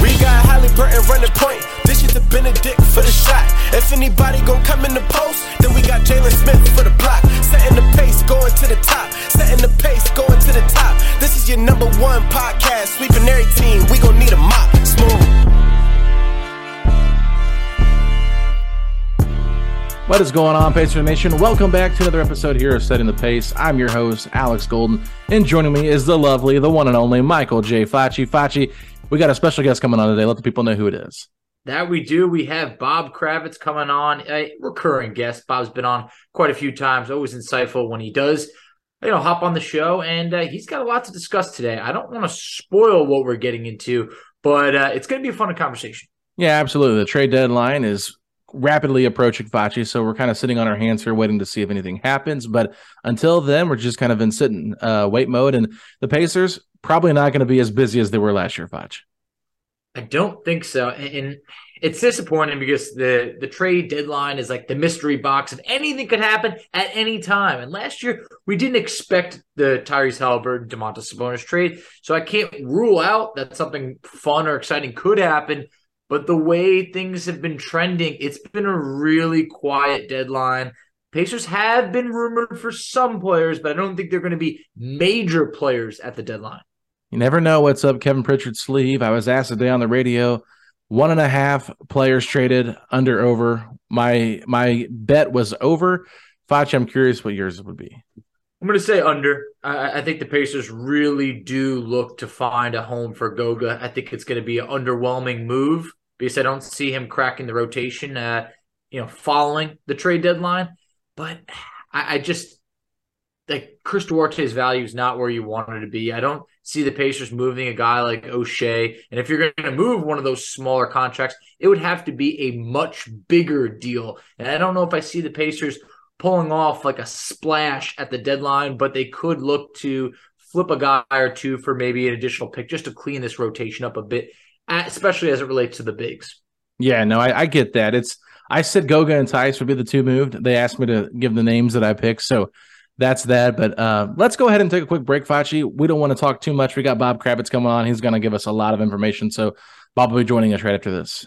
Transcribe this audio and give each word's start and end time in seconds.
We 0.00 0.18
got 0.18 0.44
Haliburton 0.44 1.06
running 1.08 1.30
point. 1.34 1.62
This 1.84 2.02
is 2.02 2.12
the 2.14 2.20
Benedict 2.32 2.80
for 2.94 3.02
the 3.02 3.10
shot. 3.10 3.46
If 3.74 3.92
anybody 3.92 4.40
gon' 4.44 4.62
come 4.64 4.84
in 4.84 4.94
the 4.94 5.04
post, 5.08 5.44
then 5.60 5.74
we 5.74 5.82
got 5.82 6.02
Jalen 6.02 6.32
Smith 6.32 6.62
for 6.76 6.84
the 6.84 6.94
block. 6.98 7.22
Setting 7.42 7.76
the 7.76 7.86
pace, 7.96 8.22
going 8.22 8.52
to 8.52 8.66
the 8.66 8.76
top. 8.82 9.12
Setting 9.30 9.60
the 9.60 9.72
pace, 9.82 10.10
going 10.12 10.40
to 10.40 10.52
the 10.52 10.64
top. 10.68 10.98
This 11.20 11.36
is 11.36 11.48
your 11.48 11.58
number 11.58 11.86
one 12.00 12.22
podcast. 12.30 12.98
Sweeping 12.98 13.28
every 13.28 13.46
team. 13.54 13.86
We 13.90 13.98
gon' 13.98 14.18
need 14.18 14.32
a 14.32 14.36
mop. 14.36 14.70
Smooth. 14.86 15.42
What 20.08 20.20
is 20.20 20.32
going 20.32 20.56
on, 20.56 20.74
Pacer 20.74 21.02
Nation? 21.02 21.38
Welcome 21.38 21.70
back 21.70 21.94
to 21.96 22.02
another 22.02 22.20
episode 22.20 22.60
here 22.60 22.74
of 22.76 22.82
Setting 22.82 23.06
the 23.06 23.14
Pace. 23.14 23.54
I'm 23.56 23.78
your 23.78 23.90
host, 23.90 24.28
Alex 24.32 24.66
Golden, 24.66 25.02
and 25.28 25.46
joining 25.46 25.72
me 25.72 25.88
is 25.88 26.04
the 26.04 26.18
lovely, 26.18 26.58
the 26.58 26.68
one 26.68 26.88
and 26.88 26.96
only 26.96 27.22
Michael 27.22 27.62
J. 27.62 27.86
Facci. 27.86 28.28
Facci, 28.28 28.72
we 29.12 29.18
got 29.18 29.28
a 29.28 29.34
special 29.34 29.62
guest 29.62 29.82
coming 29.82 30.00
on 30.00 30.08
today. 30.08 30.24
Let 30.24 30.38
the 30.38 30.42
people 30.42 30.64
know 30.64 30.74
who 30.74 30.86
it 30.86 30.94
is. 30.94 31.28
That 31.66 31.90
we 31.90 32.02
do. 32.02 32.26
We 32.26 32.46
have 32.46 32.78
Bob 32.78 33.12
Kravitz 33.12 33.60
coming 33.60 33.90
on, 33.90 34.22
a 34.26 34.54
recurring 34.58 35.12
guest. 35.12 35.46
Bob's 35.46 35.68
been 35.68 35.84
on 35.84 36.08
quite 36.32 36.48
a 36.48 36.54
few 36.54 36.72
times, 36.74 37.10
always 37.10 37.34
insightful 37.34 37.90
when 37.90 38.00
he 38.00 38.10
does, 38.10 38.48
you 39.02 39.10
know, 39.10 39.18
hop 39.18 39.42
on 39.42 39.52
the 39.52 39.60
show. 39.60 40.00
And 40.00 40.32
uh, 40.32 40.46
he's 40.46 40.64
got 40.64 40.80
a 40.80 40.84
lot 40.84 41.04
to 41.04 41.12
discuss 41.12 41.54
today. 41.54 41.78
I 41.78 41.92
don't 41.92 42.10
want 42.10 42.24
to 42.24 42.34
spoil 42.34 43.06
what 43.06 43.26
we're 43.26 43.36
getting 43.36 43.66
into, 43.66 44.12
but 44.42 44.74
uh, 44.74 44.90
it's 44.94 45.06
going 45.06 45.22
to 45.22 45.28
be 45.28 45.34
a 45.34 45.36
fun 45.36 45.54
conversation. 45.56 46.08
Yeah, 46.38 46.58
absolutely. 46.58 47.00
The 47.00 47.04
trade 47.04 47.32
deadline 47.32 47.84
is 47.84 48.16
rapidly 48.52 49.04
approaching 49.04 49.48
Facci, 49.48 49.86
so 49.86 50.02
we're 50.02 50.14
kind 50.14 50.30
of 50.30 50.36
sitting 50.36 50.58
on 50.58 50.68
our 50.68 50.76
hands 50.76 51.04
here, 51.04 51.14
waiting 51.14 51.38
to 51.38 51.46
see 51.46 51.62
if 51.62 51.70
anything 51.70 52.00
happens. 52.02 52.46
But 52.46 52.74
until 53.04 53.40
then, 53.40 53.68
we're 53.68 53.76
just 53.76 53.98
kind 53.98 54.12
of 54.12 54.20
in 54.20 54.32
sitting 54.32 54.74
uh, 54.80 55.08
wait 55.10 55.28
mode. 55.28 55.54
And 55.54 55.72
the 56.00 56.08
Pacers 56.08 56.60
probably 56.82 57.12
not 57.12 57.32
going 57.32 57.40
to 57.40 57.46
be 57.46 57.60
as 57.60 57.70
busy 57.70 58.00
as 58.00 58.10
they 58.10 58.18
were 58.18 58.32
last 58.32 58.58
year, 58.58 58.68
Facci. 58.68 59.00
I 59.94 60.00
don't 60.00 60.42
think 60.44 60.64
so. 60.64 60.88
And 60.88 61.36
it's 61.82 62.00
disappointing 62.00 62.60
because 62.60 62.94
the 62.94 63.36
the 63.40 63.48
trade 63.48 63.90
deadline 63.90 64.38
is 64.38 64.48
like 64.48 64.68
the 64.68 64.74
mystery 64.74 65.16
box 65.16 65.52
of 65.52 65.60
anything 65.64 66.06
could 66.08 66.20
happen 66.20 66.54
at 66.72 66.90
any 66.94 67.18
time. 67.18 67.60
And 67.60 67.70
last 67.70 68.02
year 68.02 68.26
we 68.46 68.56
didn't 68.56 68.76
expect 68.76 69.42
the 69.56 69.82
Tyrese 69.84 70.18
Haliburton 70.18 70.68
Domantas 70.68 71.12
Sabonis 71.12 71.44
trade, 71.44 71.82
so 72.00 72.14
I 72.14 72.20
can't 72.20 72.52
rule 72.62 73.00
out 73.00 73.34
that 73.34 73.56
something 73.56 73.98
fun 74.02 74.46
or 74.46 74.56
exciting 74.56 74.94
could 74.94 75.18
happen. 75.18 75.66
But 76.08 76.26
the 76.26 76.36
way 76.36 76.92
things 76.92 77.26
have 77.26 77.40
been 77.40 77.56
trending, 77.56 78.16
it's 78.20 78.38
been 78.38 78.66
a 78.66 78.78
really 78.78 79.46
quiet 79.46 80.08
deadline. 80.08 80.72
Pacers 81.10 81.46
have 81.46 81.92
been 81.92 82.08
rumored 82.08 82.58
for 82.58 82.72
some 82.72 83.20
players, 83.20 83.58
but 83.58 83.72
I 83.72 83.74
don't 83.74 83.96
think 83.96 84.10
they're 84.10 84.20
going 84.20 84.32
to 84.32 84.36
be 84.36 84.64
major 84.76 85.46
players 85.46 86.00
at 86.00 86.16
the 86.16 86.22
deadline. 86.22 86.62
You 87.10 87.18
never 87.18 87.40
know 87.40 87.60
what's 87.60 87.84
up 87.84 88.00
Kevin 88.00 88.22
Pritchard's 88.22 88.60
sleeve. 88.60 89.02
I 89.02 89.10
was 89.10 89.28
asked 89.28 89.50
today 89.50 89.68
on 89.68 89.80
the 89.80 89.88
radio, 89.88 90.42
one 90.88 91.10
and 91.10 91.20
a 91.20 91.28
half 91.28 91.70
players 91.90 92.24
traded 92.26 92.74
under 92.90 93.20
over. 93.20 93.68
My 93.90 94.42
my 94.46 94.86
bet 94.90 95.30
was 95.30 95.54
over. 95.60 96.06
Facci, 96.48 96.74
I'm 96.74 96.86
curious 96.86 97.22
what 97.22 97.34
yours 97.34 97.62
would 97.62 97.76
be. 97.76 98.02
I'm 98.62 98.68
going 98.68 98.78
to 98.78 98.84
say 98.84 99.00
under. 99.00 99.46
I, 99.64 99.98
I, 99.98 100.02
think 100.02 100.20
the 100.20 100.24
Pacers 100.24 100.70
really 100.70 101.32
do 101.32 101.80
look 101.80 102.18
to 102.18 102.28
find 102.28 102.76
a 102.76 102.82
home 102.82 103.12
for 103.12 103.34
Goga. 103.34 103.80
I 103.82 103.88
think 103.88 104.12
it's 104.12 104.22
going 104.22 104.40
to 104.40 104.46
be 104.46 104.58
an 104.58 104.68
underwhelming 104.68 105.46
move 105.46 105.92
because 106.16 106.38
I 106.38 106.44
don't 106.44 106.62
see 106.62 106.94
him 106.94 107.08
cracking 107.08 107.48
the 107.48 107.54
rotation. 107.54 108.16
Uh, 108.16 108.50
you 108.92 109.00
know, 109.00 109.08
following 109.08 109.78
the 109.86 109.96
trade 109.96 110.22
deadline, 110.22 110.68
but 111.16 111.38
I, 111.92 112.14
I 112.14 112.18
just 112.18 112.56
like 113.48 113.80
Chris 113.82 114.06
Duarte's 114.06 114.52
value 114.52 114.84
is 114.84 114.94
not 114.94 115.18
where 115.18 115.30
you 115.30 115.42
wanted 115.42 115.80
to 115.80 115.88
be. 115.88 116.12
I 116.12 116.20
don't 116.20 116.44
see 116.62 116.84
the 116.84 116.92
Pacers 116.92 117.32
moving 117.32 117.66
a 117.66 117.74
guy 117.74 118.02
like 118.02 118.26
Oshae. 118.26 118.96
And 119.10 119.18
if 119.18 119.28
you're 119.28 119.38
going 119.38 119.52
to 119.56 119.72
move 119.72 120.04
one 120.04 120.18
of 120.18 120.24
those 120.24 120.46
smaller 120.46 120.86
contracts, 120.86 121.34
it 121.58 121.66
would 121.66 121.80
have 121.80 122.04
to 122.04 122.12
be 122.12 122.42
a 122.42 122.58
much 122.58 123.08
bigger 123.26 123.68
deal. 123.68 124.18
And 124.38 124.46
I 124.46 124.58
don't 124.58 124.74
know 124.74 124.84
if 124.84 124.94
I 124.94 125.00
see 125.00 125.20
the 125.20 125.30
Pacers 125.30 125.80
pulling 126.22 126.52
off 126.52 126.84
like 126.84 127.00
a 127.00 127.04
splash 127.04 127.96
at 127.98 128.08
the 128.12 128.16
deadline, 128.16 128.76
but 128.76 128.94
they 128.94 129.06
could 129.06 129.42
look 129.42 129.74
to 129.74 130.12
flip 130.52 130.70
a 130.70 130.76
guy 130.76 131.02
or 131.10 131.30
two 131.30 131.58
for 131.58 131.74
maybe 131.74 132.06
an 132.06 132.14
additional 132.14 132.48
pick 132.48 132.68
just 132.68 132.84
to 132.84 132.92
clean 132.92 133.20
this 133.20 133.40
rotation 133.40 133.84
up 133.84 133.96
a 133.96 134.02
bit, 134.02 134.30
especially 134.68 135.30
as 135.30 135.40
it 135.40 135.48
relates 135.48 135.78
to 135.78 135.82
the 135.82 135.92
bigs. 135.92 136.40
Yeah, 136.78 137.02
no, 137.02 137.18
I, 137.18 137.40
I 137.40 137.46
get 137.46 137.72
that. 137.72 137.96
It's 137.96 138.18
I 138.48 138.62
said 138.62 138.86
Goga 138.86 139.18
and 139.18 139.28
Theis 139.28 139.58
would 139.58 139.66
be 139.66 139.74
the 139.74 139.82
two 139.82 140.04
moved. 140.04 140.44
They 140.44 140.54
asked 140.54 140.78
me 140.78 140.86
to 140.86 141.10
give 141.18 141.34
the 141.34 141.42
names 141.42 141.74
that 141.74 141.82
I 141.82 141.92
picked, 141.92 142.22
so 142.22 142.52
that's 142.98 143.24
that. 143.24 143.56
But 143.56 143.76
uh, 143.76 144.12
let's 144.16 144.36
go 144.36 144.46
ahead 144.46 144.60
and 144.60 144.70
take 144.70 144.84
a 144.84 144.86
quick 144.86 145.02
break, 145.02 145.26
Facci. 145.26 145.68
We 145.68 145.88
don't 145.88 145.98
want 145.98 146.12
to 146.12 146.18
talk 146.18 146.40
too 146.40 146.52
much. 146.52 146.76
We 146.76 146.84
got 146.84 146.98
Bob 146.98 147.20
Kravitz 147.20 147.50
coming 147.50 147.68
on. 147.68 147.84
He's 147.84 148.00
going 148.00 148.14
to 148.14 148.20
give 148.20 148.32
us 148.32 148.46
a 148.46 148.52
lot 148.52 148.74
of 148.74 148.80
information. 148.80 149.32
So 149.32 149.56
Bob 149.96 150.12
will 150.12 150.18
be 150.18 150.24
joining 150.24 150.54
us 150.54 150.62
right 150.62 150.74
after 150.74 150.92
this. 150.92 151.26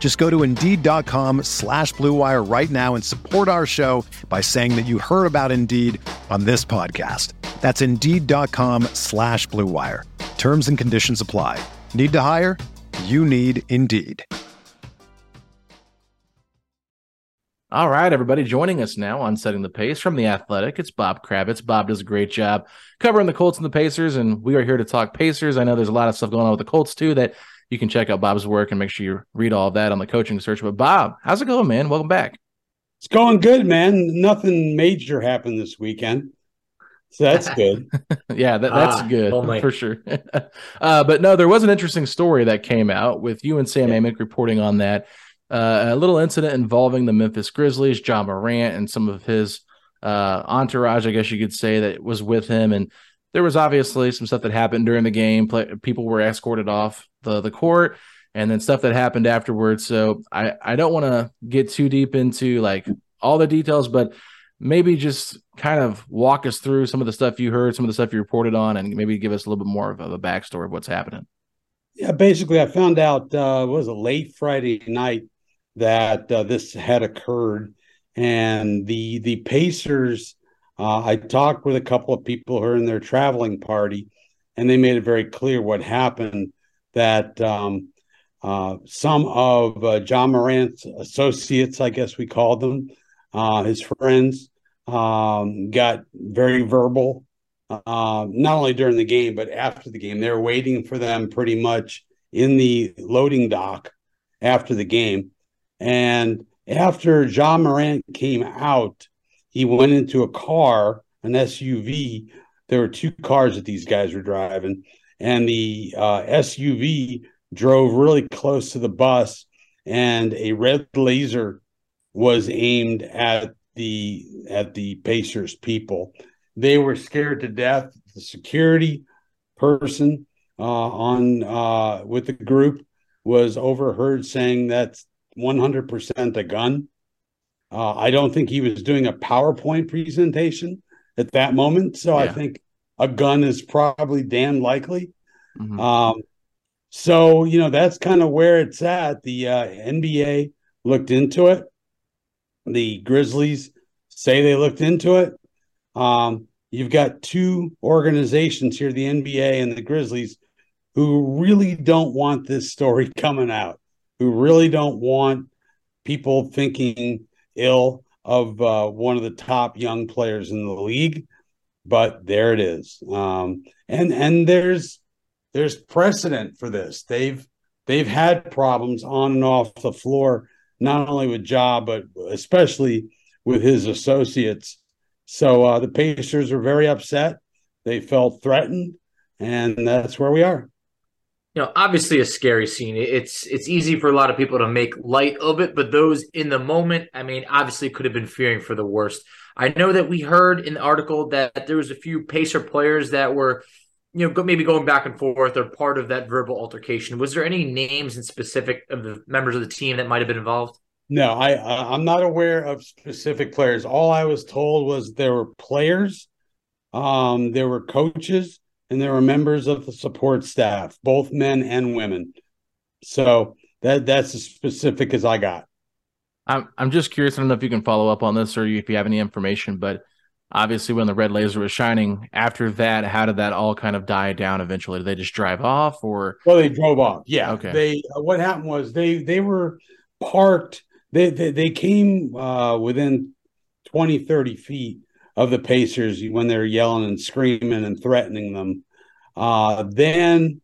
Just 0.00 0.18
go 0.18 0.28
to 0.28 0.42
Indeed.com 0.42 1.44
slash 1.44 1.94
BlueWire 1.94 2.50
right 2.50 2.70
now 2.70 2.96
and 2.96 3.04
support 3.04 3.46
our 3.46 3.66
show 3.66 4.04
by 4.28 4.40
saying 4.40 4.74
that 4.74 4.86
you 4.86 4.98
heard 4.98 5.26
about 5.26 5.52
Indeed 5.52 6.00
on 6.30 6.44
this 6.44 6.64
podcast. 6.64 7.34
That's 7.60 7.82
Indeed.com 7.82 8.84
slash 8.94 9.46
BlueWire. 9.48 10.04
Terms 10.38 10.68
and 10.68 10.76
conditions 10.76 11.20
apply. 11.20 11.62
Need 11.94 12.12
to 12.14 12.20
hire? 12.22 12.56
You 13.04 13.24
need 13.24 13.62
Indeed. 13.68 14.24
All 17.72 17.88
right, 17.88 18.12
everybody, 18.12 18.42
joining 18.42 18.82
us 18.82 18.96
now 18.96 19.20
on 19.20 19.36
setting 19.36 19.62
the 19.62 19.68
pace 19.68 20.00
from 20.00 20.16
the 20.16 20.26
Athletic. 20.26 20.80
It's 20.80 20.90
Bob 20.90 21.24
Kravitz. 21.24 21.64
Bob 21.64 21.86
does 21.86 22.00
a 22.00 22.04
great 22.04 22.32
job 22.32 22.66
covering 22.98 23.28
the 23.28 23.32
Colts 23.32 23.58
and 23.58 23.64
the 23.64 23.70
Pacers, 23.70 24.16
and 24.16 24.42
we 24.42 24.56
are 24.56 24.64
here 24.64 24.76
to 24.76 24.84
talk 24.84 25.14
Pacers. 25.14 25.56
I 25.56 25.62
know 25.62 25.76
there's 25.76 25.86
a 25.86 25.92
lot 25.92 26.08
of 26.08 26.16
stuff 26.16 26.30
going 26.30 26.46
on 26.46 26.50
with 26.50 26.58
the 26.58 26.64
Colts 26.64 26.96
too 26.96 27.14
that 27.14 27.34
you 27.70 27.78
can 27.78 27.88
check 27.88 28.10
out 28.10 28.20
Bob's 28.20 28.46
work 28.46 28.70
and 28.72 28.78
make 28.78 28.90
sure 28.90 29.04
you 29.06 29.20
read 29.32 29.52
all 29.52 29.68
of 29.68 29.74
that 29.74 29.92
on 29.92 29.98
the 29.98 30.06
coaching 30.06 30.40
search. 30.40 30.60
But 30.62 30.76
Bob, 30.76 31.14
how's 31.22 31.40
it 31.40 31.46
going, 31.46 31.68
man? 31.68 31.88
Welcome 31.88 32.08
back. 32.08 32.38
It's 32.98 33.08
going 33.08 33.40
good, 33.40 33.64
man. 33.66 34.20
Nothing 34.20 34.76
major 34.76 35.20
happened 35.20 35.58
this 35.58 35.78
weekend. 35.78 36.32
So 37.10 37.24
that's 37.24 37.48
good. 37.54 37.88
yeah, 38.34 38.58
that, 38.58 38.72
that's 38.72 38.96
Ah, 39.02 39.06
good 39.08 39.32
only. 39.32 39.60
for 39.60 39.70
sure. 39.70 39.98
uh, 40.80 41.04
but 41.04 41.20
no, 41.20 41.36
there 41.36 41.48
was 41.48 41.62
an 41.62 41.70
interesting 41.70 42.06
story 42.06 42.44
that 42.44 42.62
came 42.62 42.90
out 42.90 43.22
with 43.22 43.44
you 43.44 43.58
and 43.58 43.68
Sam 43.68 43.88
Amick 43.90 44.18
reporting 44.18 44.60
on 44.60 44.78
that. 44.78 45.06
Uh, 45.50 45.86
a 45.88 45.96
little 45.96 46.18
incident 46.18 46.54
involving 46.54 47.06
the 47.06 47.12
Memphis 47.12 47.50
Grizzlies, 47.50 48.06
Ja 48.06 48.22
Morant, 48.22 48.76
and 48.76 48.88
some 48.88 49.08
of 49.08 49.24
his 49.24 49.60
uh, 50.02 50.42
entourage, 50.46 51.06
I 51.06 51.10
guess 51.10 51.30
you 51.30 51.38
could 51.38 51.52
say, 51.52 51.80
that 51.80 52.02
was 52.02 52.22
with 52.22 52.46
him. 52.46 52.72
And 52.72 52.92
there 53.32 53.42
was 53.42 53.56
obviously 53.56 54.12
some 54.12 54.26
stuff 54.28 54.42
that 54.42 54.52
happened 54.52 54.86
during 54.86 55.02
the 55.04 55.10
game. 55.10 55.48
Play, 55.48 55.66
people 55.82 56.04
were 56.04 56.20
escorted 56.20 56.68
off 56.68 57.08
the, 57.22 57.40
the 57.40 57.50
court, 57.50 57.96
and 58.34 58.50
then 58.50 58.60
stuff 58.60 58.82
that 58.82 58.92
happened 58.92 59.26
afterwards. 59.26 59.86
So 59.86 60.22
I, 60.30 60.54
I 60.62 60.76
don't 60.76 60.92
want 60.92 61.06
to 61.06 61.30
get 61.48 61.70
too 61.70 61.88
deep 61.88 62.14
into 62.14 62.60
like 62.60 62.86
all 63.20 63.38
the 63.38 63.46
details, 63.46 63.88
but 63.88 64.12
maybe 64.58 64.96
just 64.96 65.38
kind 65.56 65.80
of 65.80 66.06
walk 66.08 66.46
us 66.46 66.58
through 66.58 66.86
some 66.86 67.00
of 67.00 67.06
the 67.06 67.12
stuff 67.12 67.40
you 67.40 67.50
heard, 67.50 67.74
some 67.74 67.84
of 67.84 67.88
the 67.88 67.94
stuff 67.94 68.12
you 68.12 68.18
reported 68.18 68.54
on, 68.54 68.76
and 68.76 68.94
maybe 68.94 69.18
give 69.18 69.32
us 69.32 69.46
a 69.46 69.48
little 69.48 69.64
bit 69.64 69.70
more 69.70 69.90
of 69.90 70.00
a 70.00 70.18
backstory 70.18 70.66
of 70.66 70.70
what's 70.70 70.86
happening. 70.86 71.26
Yeah, 71.94 72.12
basically, 72.12 72.60
I 72.60 72.66
found 72.66 72.98
out 72.98 73.34
uh, 73.34 73.66
was 73.68 73.88
a 73.88 73.92
late 73.92 74.34
Friday 74.36 74.82
night 74.86 75.24
that 75.76 76.30
uh, 76.30 76.44
this 76.44 76.72
had 76.72 77.02
occurred, 77.02 77.74
and 78.16 78.86
the 78.86 79.18
the 79.18 79.36
Pacers. 79.36 80.36
Uh, 80.78 81.04
I 81.04 81.16
talked 81.16 81.66
with 81.66 81.76
a 81.76 81.80
couple 81.80 82.14
of 82.14 82.24
people 82.24 82.58
who 82.58 82.64
are 82.64 82.76
in 82.76 82.86
their 82.86 83.00
traveling 83.00 83.60
party, 83.60 84.08
and 84.56 84.70
they 84.70 84.76
made 84.76 84.96
it 84.96 85.04
very 85.04 85.24
clear 85.24 85.60
what 85.60 85.82
happened. 85.82 86.52
That 86.94 87.40
um, 87.40 87.88
uh, 88.42 88.76
some 88.86 89.26
of 89.26 89.84
uh, 89.84 90.00
Ja 90.06 90.26
Morant's 90.26 90.84
associates, 90.84 91.80
I 91.80 91.90
guess 91.90 92.18
we 92.18 92.26
called 92.26 92.60
them, 92.60 92.88
uh, 93.32 93.64
his 93.64 93.80
friends, 93.80 94.50
um, 94.86 95.70
got 95.70 96.04
very 96.14 96.62
verbal 96.62 97.24
uh, 97.70 98.26
not 98.28 98.56
only 98.56 98.74
during 98.74 98.96
the 98.96 99.04
game 99.04 99.34
but 99.34 99.50
after 99.50 99.90
the 99.90 99.98
game. 99.98 100.20
They 100.20 100.30
were 100.30 100.40
waiting 100.40 100.84
for 100.84 100.98
them 100.98 101.30
pretty 101.30 101.60
much 101.60 102.04
in 102.32 102.56
the 102.56 102.94
loading 102.98 103.48
dock 103.48 103.92
after 104.42 104.74
the 104.74 104.84
game. 104.84 105.30
And 105.78 106.46
after 106.66 107.24
Ja 107.24 107.56
Morant 107.58 108.04
came 108.12 108.42
out, 108.42 109.08
he 109.48 109.64
went 109.64 109.92
into 109.92 110.22
a 110.22 110.28
car, 110.28 111.02
an 111.22 111.32
SUV. 111.32 112.30
There 112.68 112.80
were 112.80 112.88
two 112.88 113.10
cars 113.10 113.56
that 113.56 113.64
these 113.64 113.84
guys 113.84 114.14
were 114.14 114.22
driving, 114.22 114.84
and 115.20 115.48
the 115.48 115.94
uh, 115.96 116.22
SUV 116.22 117.22
drove 117.52 117.94
really 117.94 118.26
close 118.28 118.72
to 118.72 118.78
the 118.78 118.88
bus, 118.88 119.46
and 119.86 120.34
a 120.34 120.52
red 120.52 120.88
laser 120.96 121.60
was 122.12 122.48
aimed 122.48 123.02
at 123.02 123.54
the 123.74 124.26
at 124.48 124.74
the 124.74 124.96
Pacers 124.96 125.54
people 125.54 126.12
they 126.56 126.78
were 126.78 126.96
scared 126.96 127.40
to 127.40 127.48
death. 127.48 127.92
The 128.14 128.20
security 128.20 129.04
person 129.56 130.26
uh, 130.58 130.62
on 130.62 131.42
uh, 131.42 132.02
with 132.04 132.26
the 132.26 132.32
group 132.32 132.84
was 133.24 133.56
overheard 133.56 134.26
saying 134.26 134.68
that's 134.68 135.06
100% 135.38 136.36
a 136.36 136.44
gun. 136.44 136.88
Uh, 137.70 137.94
I 137.94 138.10
don't 138.10 138.34
think 138.34 138.48
he 138.50 138.60
was 138.60 138.82
doing 138.82 139.06
a 139.06 139.12
PowerPoint 139.12 139.88
presentation 139.88 140.82
at 141.16 141.30
that 141.32 141.54
moment, 141.54 141.96
so 141.96 142.16
I 142.16 142.28
think 142.28 142.60
a 143.00 143.08
gun 143.08 143.42
is 143.42 143.62
probably 143.62 144.22
damn 144.22 144.60
likely. 144.60 145.10
Mhm. 145.58 145.80
Um, 145.80 146.22
so 146.90 147.44
you 147.44 147.58
know 147.58 147.70
that's 147.70 147.98
kind 147.98 148.22
of 148.22 148.30
where 148.30 148.60
it's 148.60 148.82
at. 148.82 149.22
The 149.22 149.48
uh, 149.48 149.66
NBA 149.66 150.52
looked 150.84 151.10
into 151.10 151.48
it. 151.48 151.64
The 152.66 152.98
Grizzlies 152.98 153.70
say 154.08 154.42
they 154.42 154.54
looked 154.54 154.80
into 154.80 155.16
it. 155.16 155.34
Um, 155.94 156.46
you've 156.70 156.90
got 156.90 157.22
two 157.22 157.76
organizations 157.82 158.78
here, 158.78 158.92
the 158.92 159.06
NBA 159.06 159.62
and 159.62 159.72
the 159.72 159.82
Grizzlies, 159.82 160.36
who 160.94 161.40
really 161.40 161.74
don't 161.74 162.14
want 162.14 162.46
this 162.46 162.70
story 162.70 163.10
coming 163.16 163.50
out, 163.50 163.80
who 164.18 164.30
really 164.30 164.68
don't 164.68 165.00
want 165.00 165.48
people 166.04 166.50
thinking 166.50 167.26
ill 167.56 168.04
of 168.24 168.60
uh, 168.60 168.88
one 168.88 169.16
of 169.16 169.22
the 169.22 169.30
top 169.30 169.78
young 169.78 170.06
players 170.06 170.50
in 170.50 170.66
the 170.66 170.72
league. 170.72 171.26
But 171.86 172.26
there 172.26 172.52
it 172.52 172.60
is, 172.60 173.02
um, 173.10 173.64
and 173.88 174.12
and 174.12 174.46
there's 174.46 175.00
there's 175.54 175.76
precedent 175.76 176.58
for 176.58 176.70
this. 176.70 177.04
They've 177.04 177.44
they've 177.86 178.06
had 178.06 178.50
problems 178.50 179.02
on 179.02 179.32
and 179.32 179.44
off 179.44 179.74
the 179.74 179.92
floor, 179.92 180.48
not 180.78 181.08
only 181.08 181.26
with 181.26 181.46
Ja, 181.50 181.80
but 181.80 182.04
especially 182.28 183.08
with 183.44 183.62
his 183.62 183.86
associates. 183.86 184.78
So 185.24 185.64
uh, 185.64 185.78
the 185.80 185.88
Pacers 185.88 186.52
are 186.52 186.60
very 186.60 186.86
upset. 186.88 187.38
They 187.84 188.00
felt 188.00 188.42
threatened, 188.42 188.94
and 189.38 189.86
that's 189.88 190.18
where 190.18 190.30
we 190.30 190.42
are. 190.42 190.68
you 191.54 191.62
know, 191.62 191.72
obviously 191.74 192.20
a 192.20 192.24
scary 192.24 192.66
scene. 192.66 192.96
It's 192.96 193.44
it's 193.46 193.68
easy 193.68 193.98
for 193.98 194.08
a 194.08 194.14
lot 194.14 194.30
of 194.30 194.36
people 194.36 194.58
to 194.58 194.68
make 194.68 194.94
light 195.02 195.36
of 195.38 195.60
it, 195.60 195.74
but 195.74 195.90
those 195.90 196.24
in 196.32 196.48
the 196.48 196.60
moment, 196.60 197.08
I 197.12 197.24
mean, 197.24 197.44
obviously 197.50 197.90
could 197.90 198.06
have 198.06 198.14
been 198.14 198.26
fearing 198.26 198.60
for 198.60 198.76
the 198.76 198.86
worst. 198.86 199.22
I 199.60 199.74
know 199.76 199.92
that 199.92 200.08
we 200.08 200.20
heard 200.22 200.66
in 200.66 200.72
the 200.72 200.80
article 200.80 201.28
that 201.28 201.66
there 201.66 201.76
was 201.76 201.90
a 201.90 201.94
few 201.94 202.22
Pacer 202.22 202.60
players 202.60 203.10
that 203.10 203.34
were, 203.34 203.62
you 204.14 204.26
know, 204.26 204.42
maybe 204.42 204.64
going 204.64 204.86
back 204.86 205.04
and 205.04 205.18
forth 205.18 205.54
or 205.54 205.64
part 205.64 205.98
of 205.98 206.08
that 206.08 206.30
verbal 206.30 206.56
altercation. 206.56 207.18
Was 207.18 207.34
there 207.34 207.44
any 207.44 207.66
names 207.66 208.16
in 208.16 208.22
specific 208.22 208.84
of 208.88 209.04
the 209.04 209.22
members 209.26 209.54
of 209.54 209.60
the 209.60 209.68
team 209.68 209.98
that 209.98 210.08
might 210.08 210.22
have 210.22 210.28
been 210.28 210.38
involved? 210.38 210.80
No, 211.10 211.34
I- 211.34 211.92
I'm 211.92 212.06
not 212.06 212.22
aware 212.22 212.64
of 212.64 212.82
specific 212.82 213.52
players. 213.52 213.84
All 213.84 214.10
I 214.10 214.24
was 214.24 214.46
told 214.46 214.86
was 214.86 215.12
there 215.12 215.34
were 215.34 215.52
players, 215.56 216.26
um, 216.94 217.52
there 217.52 217.68
were 217.68 217.82
coaches, 217.82 218.60
and 218.88 218.98
there 218.98 219.12
were 219.12 219.20
members 219.20 219.66
of 219.66 219.84
the 219.84 219.92
support 219.92 220.44
staff, 220.44 220.96
both 221.02 221.32
men 221.32 221.62
and 221.62 221.94
women. 221.94 222.32
So 223.04 223.56
that 223.82 224.06
that's 224.06 224.34
as 224.34 224.44
specific 224.44 225.12
as 225.12 225.26
I 225.26 225.36
got. 225.36 225.66
I'm 226.50 226.68
I'm 226.76 226.90
just 226.90 227.12
curious. 227.12 227.38
I 227.38 227.42
don't 227.42 227.48
know 227.48 227.54
if 227.54 227.62
you 227.62 227.70
can 227.70 227.82
follow 227.82 228.08
up 228.08 228.22
on 228.22 228.34
this 228.34 228.58
or 228.58 228.66
if 228.66 228.88
you 228.88 228.96
have 228.96 229.06
any 229.06 229.20
information, 229.20 229.76
but 229.76 230.02
obviously 230.50 230.94
when 230.94 231.06
the 231.06 231.14
red 231.14 231.30
laser 231.30 231.60
was 231.60 231.70
shining, 231.70 232.28
after 232.32 232.70
that, 232.72 233.04
how 233.04 233.26
did 233.26 233.36
that 233.36 233.52
all 233.52 233.74
kind 233.74 233.94
of 233.94 234.04
die 234.04 234.32
down 234.32 234.60
eventually? 234.60 234.98
Did 234.98 235.06
they 235.06 235.14
just 235.14 235.32
drive 235.32 235.62
off 235.62 236.02
or 236.02 236.38
Well, 236.44 236.56
they 236.56 236.68
drove 236.68 236.98
off. 236.98 237.22
Yeah. 237.26 237.52
Okay. 237.52 237.72
They 237.72 238.02
uh, 238.16 238.20
what 238.20 238.40
happened 238.40 238.66
was 238.66 238.92
they 238.92 239.22
they 239.22 239.40
were 239.40 239.78
parked. 240.20 240.82
They 241.12 241.30
they, 241.30 241.52
they 241.52 241.70
came 241.70 242.34
uh, 242.34 242.78
within 242.78 243.34
20, 243.86 244.24
30 244.24 244.56
feet 244.56 244.98
of 245.36 245.50
the 245.50 245.58
Pacers 245.58 246.20
when 246.28 246.48
they 246.48 246.56
were 246.56 246.64
yelling 246.64 247.04
and 247.04 247.20
screaming 247.20 247.84
and 247.84 248.02
threatening 248.02 248.52
them. 248.52 248.84
Uh, 249.36 249.84
then 249.88 250.60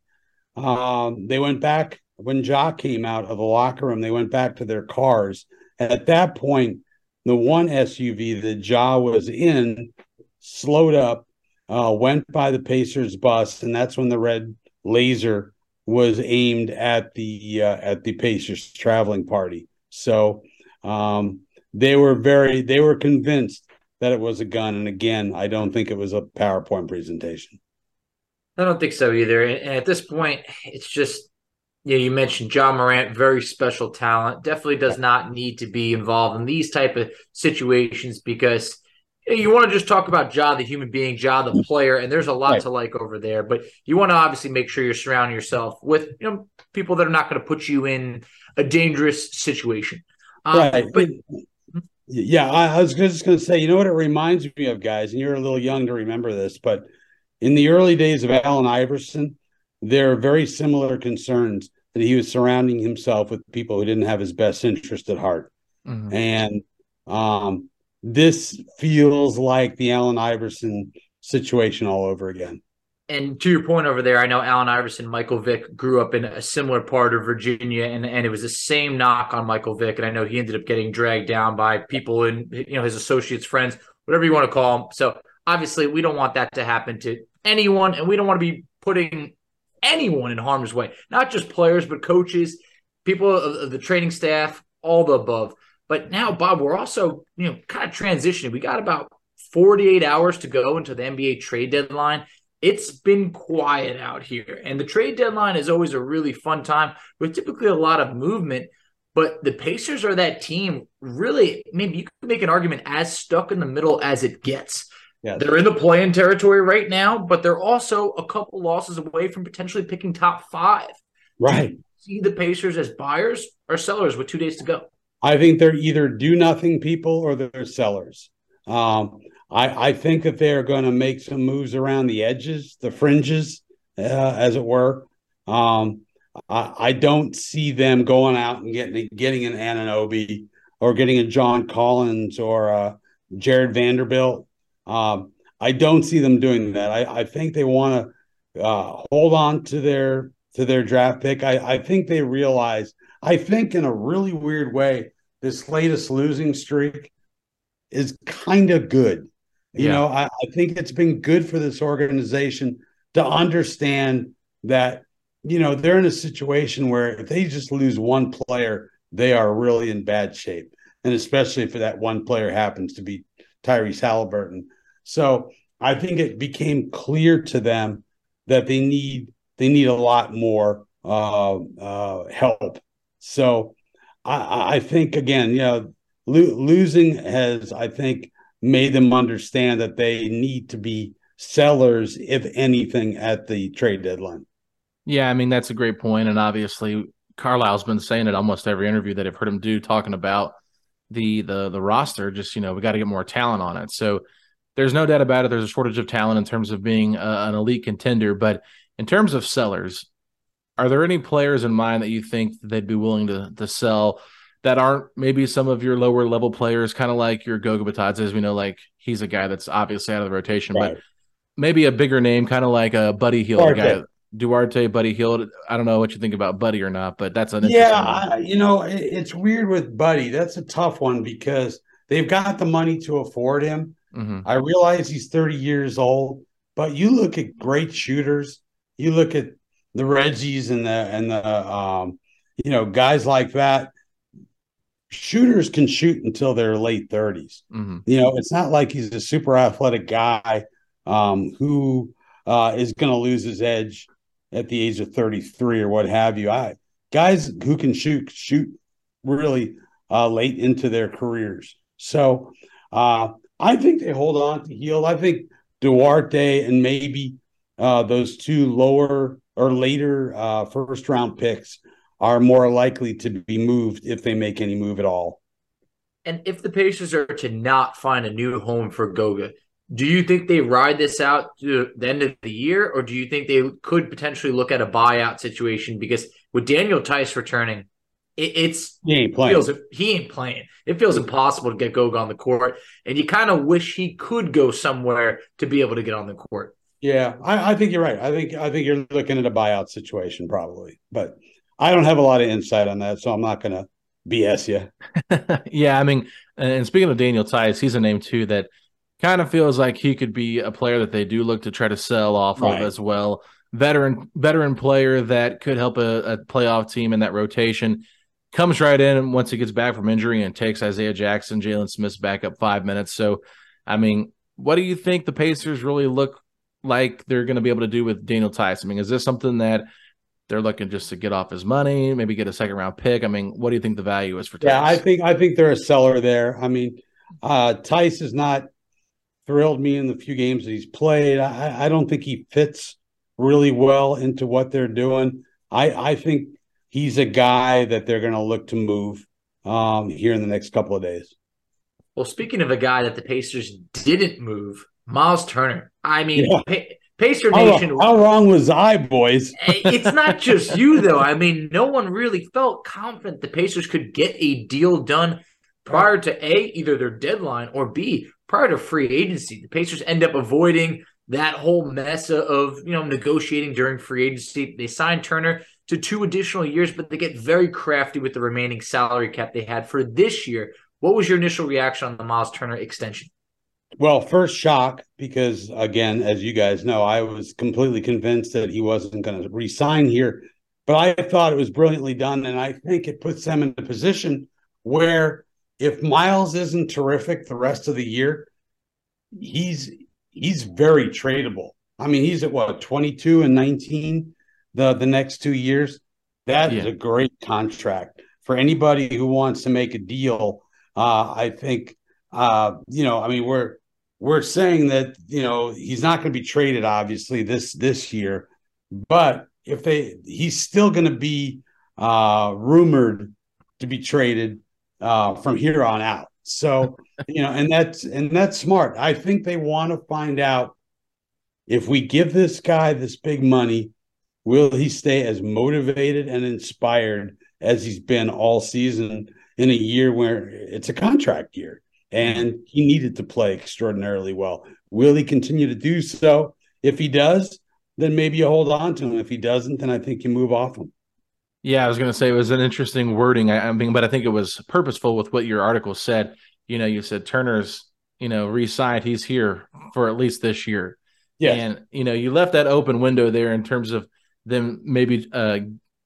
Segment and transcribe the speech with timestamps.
[0.56, 4.00] um, they went back when Ja came out of the locker room.
[4.00, 5.46] They went back to their cars.
[5.78, 6.78] At that point,
[7.24, 9.92] the one SUV that Ja was in
[10.40, 11.26] slowed up,
[11.68, 14.54] uh, went by the Pacers bus, and that's when the red
[14.84, 15.52] laser
[15.84, 19.68] was aimed at the uh, at the Pacers traveling party.
[19.90, 20.42] So
[20.84, 21.40] um,
[21.74, 23.66] they were very they were convinced
[24.00, 24.74] that it was a gun.
[24.74, 27.60] And again, I don't think it was a PowerPoint presentation.
[28.56, 29.44] I don't think so either.
[29.44, 31.28] And at this point, it's just
[31.86, 34.42] you know, you mentioned Ja Morant, very special talent.
[34.42, 38.78] Definitely does not need to be involved in these type of situations because
[39.28, 42.26] you want to just talk about Ja, the human being, Ja, the player, and there's
[42.26, 42.62] a lot right.
[42.62, 43.44] to like over there.
[43.44, 47.06] But you want to obviously make sure you're surrounding yourself with you know people that
[47.06, 48.24] are not going to put you in
[48.56, 50.02] a dangerous situation.
[50.44, 50.86] Um, right.
[50.92, 51.10] But
[52.08, 54.80] yeah, I, I was just going to say, you know what it reminds me of,
[54.80, 56.82] guys, and you're a little young to remember this, but
[57.40, 59.38] in the early days of Allen Iverson,
[59.82, 64.20] there are very similar concerns that he was surrounding himself with people who didn't have
[64.20, 65.50] his best interest at heart.
[65.88, 66.12] Mm-hmm.
[66.12, 66.62] And
[67.06, 67.70] um,
[68.02, 72.60] this feels like the Allen Iverson situation all over again.
[73.08, 76.26] And to your point over there, I know Allen Iverson, Michael Vick grew up in
[76.26, 79.96] a similar part of Virginia, and, and it was the same knock on Michael Vick.
[79.96, 82.94] And I know he ended up getting dragged down by people and you know his
[82.94, 84.88] associates, friends, whatever you want to call them.
[84.92, 88.52] So obviously, we don't want that to happen to anyone, and we don't want to
[88.52, 89.32] be putting
[89.86, 92.60] anyone in harm's way, not just players, but coaches,
[93.04, 95.54] people of, the training staff, all the above.
[95.88, 98.52] But now, Bob, we're also, you know, kind of transitioning.
[98.52, 99.12] We got about
[99.52, 102.26] 48 hours to go into the NBA trade deadline.
[102.60, 104.60] It's been quiet out here.
[104.64, 108.16] And the trade deadline is always a really fun time with typically a lot of
[108.16, 108.66] movement.
[109.14, 113.50] But the Pacers are that team, really, maybe you could make an argument as stuck
[113.50, 114.90] in the middle as it gets.
[115.26, 115.40] Yes.
[115.40, 119.42] They're in the play-in territory right now, but they're also a couple losses away from
[119.42, 120.90] potentially picking top five.
[121.40, 121.76] Right.
[121.98, 124.82] see the Pacers as buyers or sellers with two days to go?
[125.20, 128.30] I think they're either do nothing people or they're sellers.
[128.68, 129.18] Um,
[129.50, 133.62] I, I think that they're going to make some moves around the edges, the fringes,
[133.98, 135.08] uh, as it were.
[135.48, 136.02] Um,
[136.48, 140.46] I, I, don't see them going out and getting getting an Anunoby
[140.78, 142.98] or getting a John Collins or a
[143.36, 144.45] Jarred Vanderbilt.
[144.86, 146.90] Um, I don't see them doing that.
[146.90, 148.12] I, I think they want
[148.54, 151.42] to uh, hold on to their to their draft pick.
[151.42, 152.94] I, I think they realize.
[153.22, 155.12] I think in a really weird way,
[155.42, 157.12] this latest losing streak
[157.90, 159.28] is kind of good.
[159.72, 159.92] You yeah.
[159.92, 162.78] know, I, I think it's been good for this organization
[163.14, 164.32] to understand
[164.64, 165.02] that
[165.42, 169.52] you know they're in a situation where if they just lose one player, they are
[169.52, 170.74] really in bad shape,
[171.04, 173.24] and especially if that one player happens to be
[173.62, 174.64] Tyrese Haliburton.
[175.06, 178.02] So I think it became clear to them
[178.48, 182.78] that they need they need a lot more uh, uh, help.
[183.20, 183.76] So
[184.24, 185.94] I, I think again, you know,
[186.26, 192.44] lo- losing has I think made them understand that they need to be sellers, if
[192.54, 194.44] anything, at the trade deadline.
[195.04, 197.04] Yeah, I mean that's a great point, and obviously
[197.36, 200.54] Carlisle's been saying it almost every interview that I've heard him do, talking about
[201.12, 202.32] the the the roster.
[202.32, 203.92] Just you know, we got to get more talent on it.
[203.92, 204.22] So
[204.76, 205.48] there's no doubt about it.
[205.48, 208.62] There's a shortage of talent in terms of being a, an elite contender, but
[208.98, 210.06] in terms of sellers,
[210.78, 214.20] are there any players in mind that you think they'd be willing to to sell
[214.62, 218.32] that aren't maybe some of your lower level players, kind of like your Goga Bitadze?
[218.32, 220.94] We know like he's a guy that's obviously out of the rotation, right.
[220.94, 221.02] but
[221.56, 224.02] maybe a bigger name, kind of like a Buddy Hield guy.
[224.36, 225.48] Duarte, Buddy Hield.
[225.68, 227.92] I don't know what you think about Buddy or not, but that's an yeah.
[227.92, 230.28] I, you know, it, it's weird with Buddy.
[230.28, 233.95] That's a tough one because they've got the money to afford him.
[234.14, 234.40] Mm-hmm.
[234.46, 236.44] I realize he's 30 years old,
[236.74, 238.60] but you look at great shooters.
[238.96, 239.50] You look at
[239.94, 242.18] the Reggies and the and the um,
[242.62, 243.92] you know guys like that.
[245.08, 247.62] Shooters can shoot until their late 30s.
[247.72, 247.98] Mm-hmm.
[248.06, 250.64] You know, it's not like he's a super athletic guy
[251.06, 252.12] um, who
[252.44, 254.08] uh, is going to lose his edge
[254.52, 256.50] at the age of 33 or what have you.
[256.50, 256.76] I
[257.12, 258.68] guys who can shoot shoot
[259.24, 259.76] really
[260.10, 261.76] uh, late into their careers.
[261.96, 262.52] So
[262.92, 265.04] uh, I think they hold on to Hield.
[265.04, 267.36] I think Duarte and maybe
[267.78, 271.78] uh, those two lower or later uh, first round picks
[272.20, 275.40] are more likely to be moved if they make any move at all.
[276.24, 279.52] And if the Pacers are to not find a new home for Goga,
[279.94, 283.14] do you think they ride this out to the end of the year, or do
[283.14, 285.98] you think they could potentially look at a buyout situation?
[286.00, 287.84] Because with Daniel Theis returning,
[288.36, 289.54] it, it's he ain't playing.
[289.54, 290.66] Feels, he ain't playing.
[290.84, 294.14] It feels impossible to get Goga on the court, and you kind of wish he
[294.14, 296.76] could go somewhere to be able to get on the court.
[297.00, 298.18] Yeah, I, I, think you're right.
[298.18, 301.36] I think I think you're looking at a buyout situation probably, but
[301.78, 303.86] I don't have a lot of insight on that, so I'm not going to
[304.28, 305.58] BS you.
[305.70, 308.68] yeah, I mean, and speaking of Daniel Theis, he's a name too that
[309.20, 311.88] kind of feels like he could be a player that they do look to try
[311.88, 312.80] to sell off right.
[312.80, 313.42] of as well.
[313.72, 318.04] Veteran veteran player that could help a, a playoff team in that rotation.
[318.56, 322.16] Comes right in once he gets back from injury and takes Isaiah Jackson, Jalen Smith's
[322.16, 323.12] back up five minutes.
[323.12, 323.42] So,
[323.86, 326.40] I mean, what do you think the Pacers really look
[326.82, 328.82] like they're going to be able to do with Daniel Theis?
[328.82, 329.84] I mean, is this something that
[330.48, 333.24] they're looking just to get off his money, maybe get a second round pick?
[333.24, 334.56] I mean, what do you think the value is for?
[334.56, 334.68] Theis?
[334.68, 336.56] Yeah, I think I think they're a seller there.
[336.58, 336.96] I mean,
[337.42, 338.68] uh, Theis is not
[339.46, 341.40] thrilled me in the few games that he's played.
[341.40, 342.96] I, I don't think he fits
[343.36, 345.44] really well into what they're doing.
[345.70, 346.55] I, I think
[346.88, 349.26] he's a guy that they're going to look to move
[349.64, 351.34] um, here in the next couple of days.
[352.14, 355.92] Well, speaking of a guy that the Pacers didn't move, Myles Turner.
[356.02, 356.60] I mean, yeah.
[356.66, 357.90] pa- Pacer Nation.
[357.90, 359.52] How, how, wrong was I, boys?
[359.66, 361.18] it's not just you, though.
[361.18, 365.40] I mean, no one really felt confident the Pacers could get a deal done
[365.84, 369.62] prior to A, either their deadline, or B, prior to free agency.
[369.62, 374.74] The Pacers end up avoiding that whole mess of you know negotiating during free agency.
[374.76, 378.80] They signed Turner to two additional years, but they get very crafty with the remaining
[378.80, 380.72] salary cap they had for this year.
[381.00, 383.28] What was your initial reaction on the Myles Turner extension?
[383.98, 388.80] Well, first shock because again, as you guys know, I was completely convinced that he
[388.80, 390.42] wasn't going to resign here,
[390.86, 393.82] but I thought it was brilliantly done, and I think it puts them in a
[393.82, 394.48] position
[394.82, 395.44] where
[395.78, 398.48] if Myles isn't terrific the rest of the year,
[399.38, 399.90] he's
[400.30, 401.70] he's very tradable.
[401.98, 404.34] I mean, he's at what 22 and 19
[404.76, 405.98] the the next two years.
[406.46, 406.80] That yeah.
[406.80, 410.62] is a great contract for anybody who wants to make a deal.
[410.94, 411.96] Uh, I think
[412.32, 413.76] uh, you know, I mean, we're
[414.18, 418.48] we're saying that you know he's not going to be traded, obviously this this year,
[419.08, 421.60] but if they, he's still going to be
[421.98, 423.34] uh, rumored
[423.80, 424.60] to be traded
[425.00, 426.28] uh, from here on out.
[426.42, 426.96] So
[427.28, 428.96] you know, and that's and that's smart.
[428.98, 430.76] I think they want to find out
[431.66, 433.90] if we give this guy this big money,
[434.46, 440.12] will he stay as motivated and inspired as he's been all season in a year
[440.12, 444.64] where it's a contract year and he needed to play extraordinarily well.
[444.88, 446.54] Will he continue to do so?
[446.80, 447.58] If he does,
[447.98, 449.18] then maybe you hold on to him.
[449.18, 450.92] If he doesn't, then I think you move off him.
[451.64, 453.50] Yeah, I was going to say it was an interesting wording.
[453.50, 456.36] I, I mean, but I think it was purposeful with what your article said.
[456.68, 457.84] You know, you said Turner's,
[458.20, 459.02] you know, re-signed.
[459.02, 460.98] He's here for at least this year.
[461.40, 464.06] Yeah, and you know, you left that open window there in terms of
[464.46, 465.58] them maybe uh,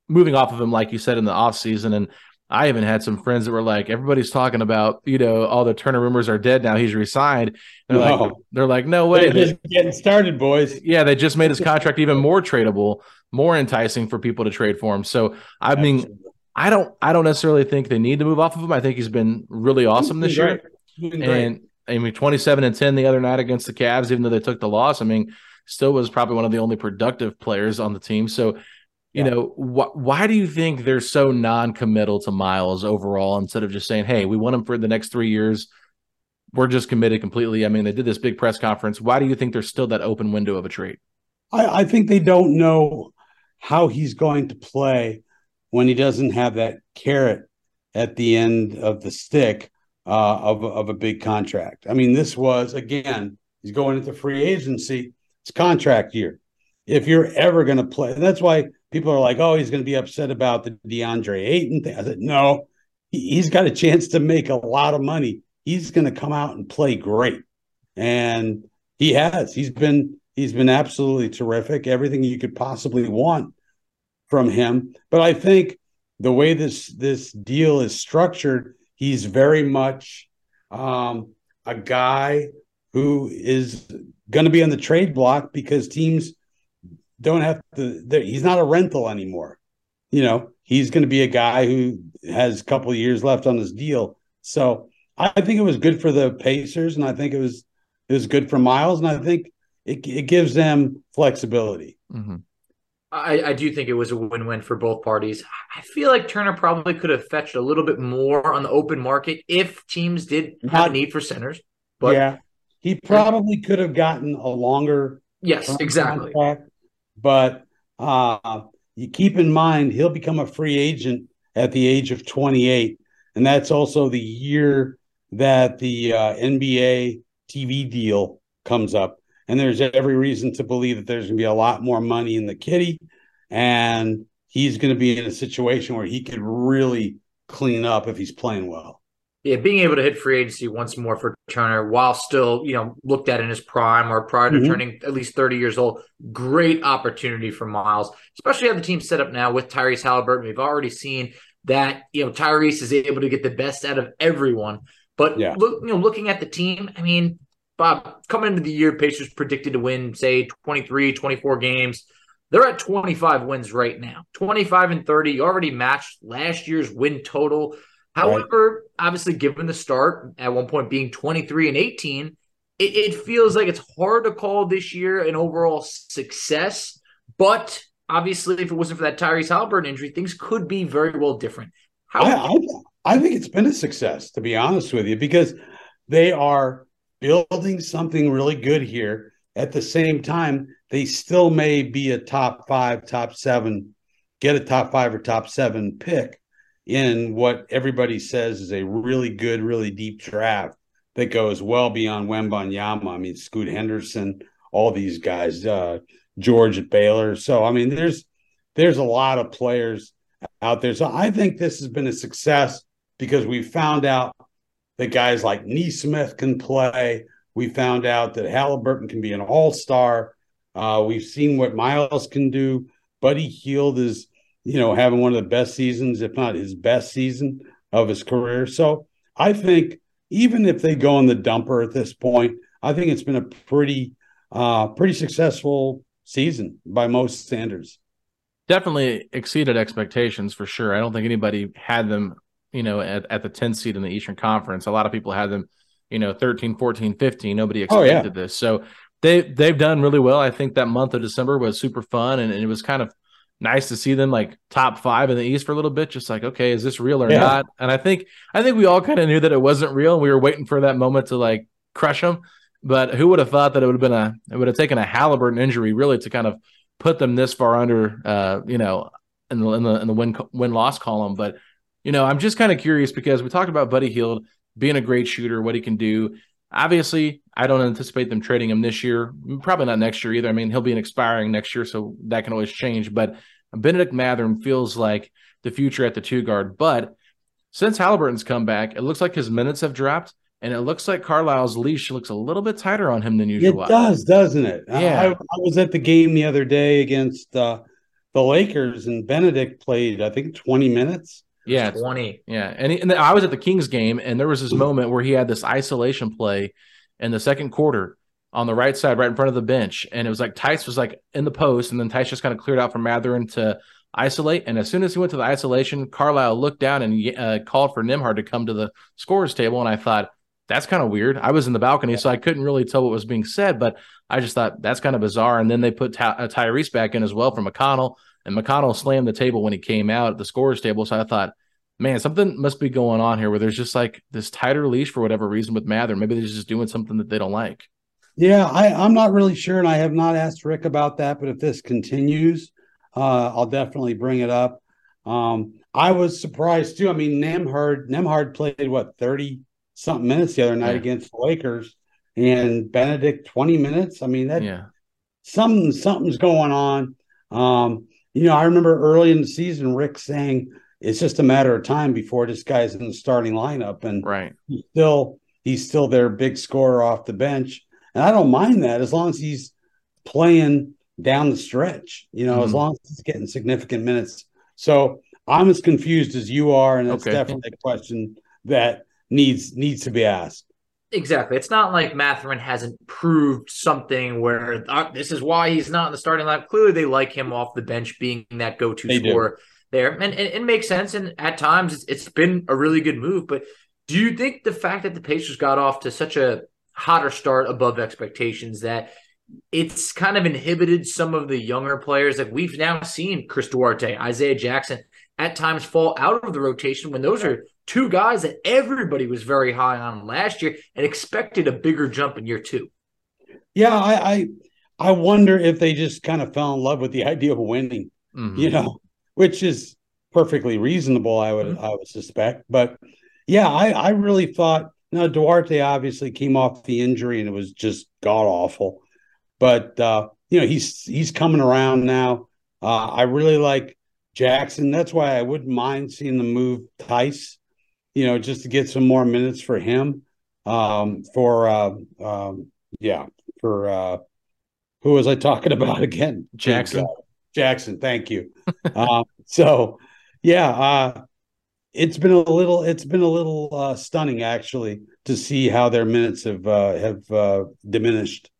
[0.08, 1.92] moving off of him, like you said in the off season.
[1.92, 2.08] And
[2.48, 5.74] I even had some friends that were like, everybody's talking about, you know, all the
[5.74, 6.74] Turner rumors are dead now.
[6.76, 7.56] He's resigned.
[7.88, 8.16] They're no.
[8.16, 9.30] like, they're like, no way.
[9.30, 10.80] They're just getting started, boys.
[10.82, 14.78] Yeah, they just made his contract even more tradable more enticing for people to trade
[14.78, 15.04] for him.
[15.04, 16.18] So I mean,
[16.54, 18.72] I don't I don't necessarily think they need to move off of him.
[18.72, 20.70] I think he's been really awesome this year.
[21.02, 24.40] And I mean, 27 and 10 the other night against the Cavs, even though they
[24.40, 25.00] took the loss.
[25.00, 25.34] I mean,
[25.66, 28.28] still was probably one of the only productive players on the team.
[28.28, 28.56] So,
[29.12, 29.30] you yeah.
[29.30, 33.86] know, wh- why do you think they're so non-committal to Myles overall instead of just
[33.86, 35.68] saying, "Hey, we want him for the next three years"?
[36.52, 37.64] We're just committed completely.
[37.64, 39.00] I mean, they did this big press conference.
[39.00, 40.98] Why do you think there's still that open window of a trade?
[41.52, 43.12] I, I think they don't know
[43.58, 45.22] how he's going to play
[45.70, 47.48] when he doesn't have that carrot
[47.94, 49.70] at the end of the stick
[50.06, 51.86] uh, of, of a big contract.
[51.88, 55.12] I mean, this was, again, he's going into free agency.
[55.44, 56.38] It's contract year.
[56.87, 59.87] If you're ever going to play, that's why people are like, oh, he's going to
[59.87, 61.96] be upset about the DeAndre Ayton thing.
[61.96, 62.68] I said, no,
[63.11, 65.42] he, he's got a chance to make a lot of money.
[65.64, 67.42] He's going to come out and play great.
[67.96, 68.64] And
[68.98, 69.55] he has.
[69.55, 71.87] He's been He's been absolutely terrific.
[71.87, 73.55] Everything you could possibly want
[74.29, 74.94] from him.
[75.11, 75.76] But I think
[76.18, 80.29] the way this this deal is structured, he's very much
[80.70, 81.35] um,
[81.66, 82.48] a guy
[82.92, 83.87] who is
[84.29, 86.33] going to be on the trade block because teams
[87.20, 88.05] don't have to.
[88.11, 89.59] He's not a rental anymore.
[90.11, 93.57] You know, he's going to be a guy who has a couple years left on
[93.57, 94.16] his deal.
[94.42, 97.64] So I think it was good for the Pacers, and I think it was
[98.09, 99.53] it was good for Myles, and I think
[99.85, 101.98] it, it gives them flexibility.
[102.12, 102.37] Mm-hmm.
[103.12, 105.42] I, I, do think it was a win-win for both parties.
[105.76, 109.00] I feel like Turner probably could have fetched a little bit more on the open
[109.00, 111.61] market if teams did have Not, a need for centers.
[111.98, 112.37] But yeah,
[112.80, 115.22] he probably could have gotten a longer.
[115.42, 116.32] Yes, exactly.
[116.32, 116.68] Contract,
[117.16, 117.64] but
[117.98, 118.62] uh,
[118.96, 123.00] you keep in mind he'll become a free agent at the age of 28,
[123.34, 124.98] and that's also the year
[125.32, 131.06] that the uh, NBA TV deal comes up and there's every reason to believe that
[131.06, 132.98] there's going to be a lot more money in the kitty
[133.50, 137.16] and he's going to be in a situation where he could really
[137.48, 138.99] clean up if he's playing well
[139.42, 142.94] yeah being able to hit free agency once more for turner while still you know
[143.03, 144.66] looked at in his prime or prior to mm-hmm.
[144.66, 149.20] turning at least 30 years old great opportunity for myles especially how the team's set
[149.20, 151.33] up now with tyrese haliburton we've already seen
[151.64, 154.81] that you know tyrese is able to get the best out of everyone
[155.20, 155.55] but yeah.
[155.59, 157.40] look, you know, looking at the team, I mean,
[157.76, 162.07] Bob, coming into the year, Pacers predicted to win, say, 23, 24 games.
[162.50, 164.22] They're at 25 wins right now.
[164.33, 165.33] 25 and 30.
[165.33, 167.76] You already matched last year's win total.
[168.14, 169.06] However, right.
[169.06, 172.36] obviously, given the start at one point being 23 and 18,
[172.78, 176.98] it, it feels like it's hard to call this year an overall success.
[177.38, 181.38] But obviously, if it wasn't for that Tyrese Haliburton injury, things could be very well
[181.38, 181.72] different.
[182.06, 185.54] How I, I, I think it's been a success, to be honest with you, because
[186.08, 186.86] they are
[187.20, 189.32] building something really good here.
[189.54, 193.94] At the same time, they still may be a top five, top seven,
[194.40, 196.40] get a top five or top seven pick
[196.86, 200.76] in what everybody says is a really good, really deep draft
[201.14, 203.08] that goes well beyond Wembanyama.
[203.08, 205.98] I mean, Scoot Henderson, all these guys, uh,
[206.38, 207.36] George at Baylor.
[207.36, 208.24] So I mean, there's
[208.74, 210.12] there's a lot of players
[210.62, 210.94] out there.
[210.94, 212.82] So I think this has been a success
[213.18, 214.34] because we found out
[214.98, 217.26] that guys like Nesmith can play.
[217.54, 220.34] We found out that Haliburton can be an all star.
[220.74, 222.86] Uh, we've seen what Myles can do.
[223.20, 224.28] Buddy Hield is,
[224.70, 228.22] you know, having one of the best seasons, if not his best season of his
[228.22, 228.68] career.
[228.68, 229.98] So I think
[230.30, 233.42] even if they go in the dumper at this point, I think it's been a
[233.42, 234.12] pretty,
[234.52, 237.98] uh, pretty successful season by most standards.
[238.68, 240.94] Definitely exceeded expectations for sure.
[240.94, 242.37] I don't think anybody had them,
[242.70, 244.87] you know, at, at the 10th seed in the Eastern Conference.
[244.87, 245.68] A lot of people had them,
[246.11, 247.56] you know, 13, 14, 15.
[247.56, 248.28] Nobody expected oh, yeah.
[248.28, 248.54] this.
[248.54, 248.85] So
[249.20, 250.38] they they've done really well.
[250.38, 253.12] I think that month of December was super fun and, and, it was kind of
[253.60, 256.10] nice to see them like top five in the East for a little bit.
[256.10, 257.40] Just like, okay, is this real or yeah.
[257.40, 257.66] not?
[257.78, 260.14] And I think I think we all kind of knew that it wasn't real.
[260.14, 262.40] And we were waiting for that moment to like crush them.
[262.82, 264.98] But who would have thought that it would have been a it would have taken
[264.98, 266.56] a Haliburton injury really to kind of
[266.98, 269.10] put them this far under uh, you know,
[269.50, 271.34] in the in the in the win win loss column.
[271.34, 271.56] But
[272.04, 274.46] you know, I'm just kind of curious because we talked about Buddy Hield
[274.78, 276.36] being a great shooter, what he can do.
[276.72, 279.33] Obviously, I don't anticipate them trading him this year.
[279.62, 280.48] Probably not next year either.
[280.48, 283.12] I mean, he'll be an expiring next year, so that can always change.
[283.12, 283.37] But
[283.72, 286.78] Benedict Mathurin feels like the future at the two guard.
[286.78, 287.14] But
[287.72, 290.35] since Haliburton's come back, it looks like his minutes have dropped.
[290.62, 293.85] And it looks like Carlisle's leash looks a little bit tighter on him than usual.
[293.85, 294.85] It does, doesn't it?
[294.88, 295.22] Yeah.
[295.22, 297.80] I, I was at the game the other day against uh,
[298.35, 301.44] the Lakers, and Benedict played, I think, 20 minutes.
[301.66, 302.42] Yeah, 20.
[302.46, 302.74] Yeah.
[302.76, 305.22] And, he, and I was at the Kings game, and there was this moment where
[305.22, 306.72] he had this isolation play
[307.18, 308.16] in the second quarter
[308.52, 310.06] on the right side, right in front of the bench.
[310.10, 312.54] And it was like Theis was like in the post, and then Theis just kind
[312.54, 313.78] of cleared out for Mathurin to
[314.12, 314.64] isolate.
[314.66, 317.94] And as soon as he went to the isolation, Carlisle looked down and uh, called
[317.94, 319.80] for Nembhard to come to the scores table.
[319.80, 320.30] And I thought,
[320.70, 321.36] that's kind of weird.
[321.36, 323.96] I was in the balcony, so I couldn't really tell what was being said, but
[324.30, 325.58] I just thought that's kind of bizarre.
[325.58, 328.14] And then they put Ty- uh, Tyrese back in as well for McConnell,
[328.44, 331.05] and McConnell slammed the table when he came out at the scores table.
[331.05, 331.53] So I thought,
[331.98, 335.20] man, something must be going on here where there's just like this tighter leash for
[335.20, 336.16] whatever reason with Mather.
[336.16, 337.85] Maybe they're just doing something that they don't like.
[338.37, 341.40] Yeah, I, I'm not really sure, and I have not asked Rick about that.
[341.40, 342.72] But if this continues,
[343.14, 344.83] uh, I'll definitely bring it up.
[345.26, 347.11] Um, I was surprised too.
[347.11, 349.61] I mean, Nemhard Nembhard played what 30
[349.94, 350.96] something minutes the other night yeah.
[350.96, 351.94] against the Lakers,
[352.37, 354.22] and Benedict twenty minutes.
[354.22, 354.85] I mean that yeah.
[355.42, 357.16] something something's going on.
[357.50, 361.74] Um, you know, I remember early in the season, Rick saying it's just a matter
[361.74, 366.08] of time before this guy's in the starting lineup, and right, he's still he's still
[366.08, 369.72] their big scorer off the bench, and I don't mind that as long as he's
[370.24, 372.28] playing down the stretch.
[372.32, 372.64] You know, mm-hmm.
[372.64, 374.44] as long as he's getting significant minutes.
[374.76, 377.32] So I'm as confused as you are, and that's okay.
[377.32, 380.64] definitely a question that needs needs to be asked.
[381.12, 381.56] Exactly.
[381.56, 386.12] It's not like Mathurin hasn't proved something where uh, this is why he's not in
[386.12, 386.68] the starting lineup.
[386.68, 389.58] Clearly, they like him off the bench being that go-to they scorer
[389.90, 391.14] there, and, and, it makes sense.
[391.14, 393.48] And at times, it's, it's been a really good move.
[393.48, 393.64] But
[394.06, 397.68] do you think the fact that the Pacers got off to such a hotter start
[397.68, 399.12] above expectations that
[399.72, 402.38] it's kind of inhibited some of the younger players?
[402.38, 405.00] Like we've now seen Chris Duarte, Isaiah Jackson
[405.38, 409.42] at times fall out of the rotation when those are two guys that everybody was
[409.42, 412.88] very high on last year and expected a bigger jump in year two.
[413.74, 414.46] Yeah, I I,
[414.96, 418.12] I wonder if they just kind of fell in love with the idea of winning,
[418.35, 418.57] mm-hmm.
[418.57, 418.98] you know,
[419.35, 419.96] which is
[420.33, 421.85] perfectly reasonable, I would mm-hmm.
[421.85, 422.62] I would suspect.
[422.70, 422.96] But
[423.48, 427.72] yeah, I, I really thought now Duarte obviously came off the injury and it was
[427.72, 429.00] just god awful.
[429.59, 432.46] But uh, you know, he's he's coming around now.
[432.81, 433.98] Uh, I really like
[434.35, 434.92] Jackson.
[434.92, 437.57] That's why I wouldn't mind seeing the move Theis
[438.14, 440.22] you know, just to get some more minutes for him.
[440.66, 443.26] Um, for uh, um, yeah,
[443.60, 444.18] for uh,
[445.02, 446.48] who was I talking about again?
[446.56, 447.06] Jackson.
[447.54, 448.52] Jackson, thank you.
[448.94, 449.98] um, so
[450.42, 451.24] yeah, uh,
[451.92, 456.04] it's been a little it's been a little uh, stunning actually to see how their
[456.04, 458.50] minutes have uh, have uh, diminished.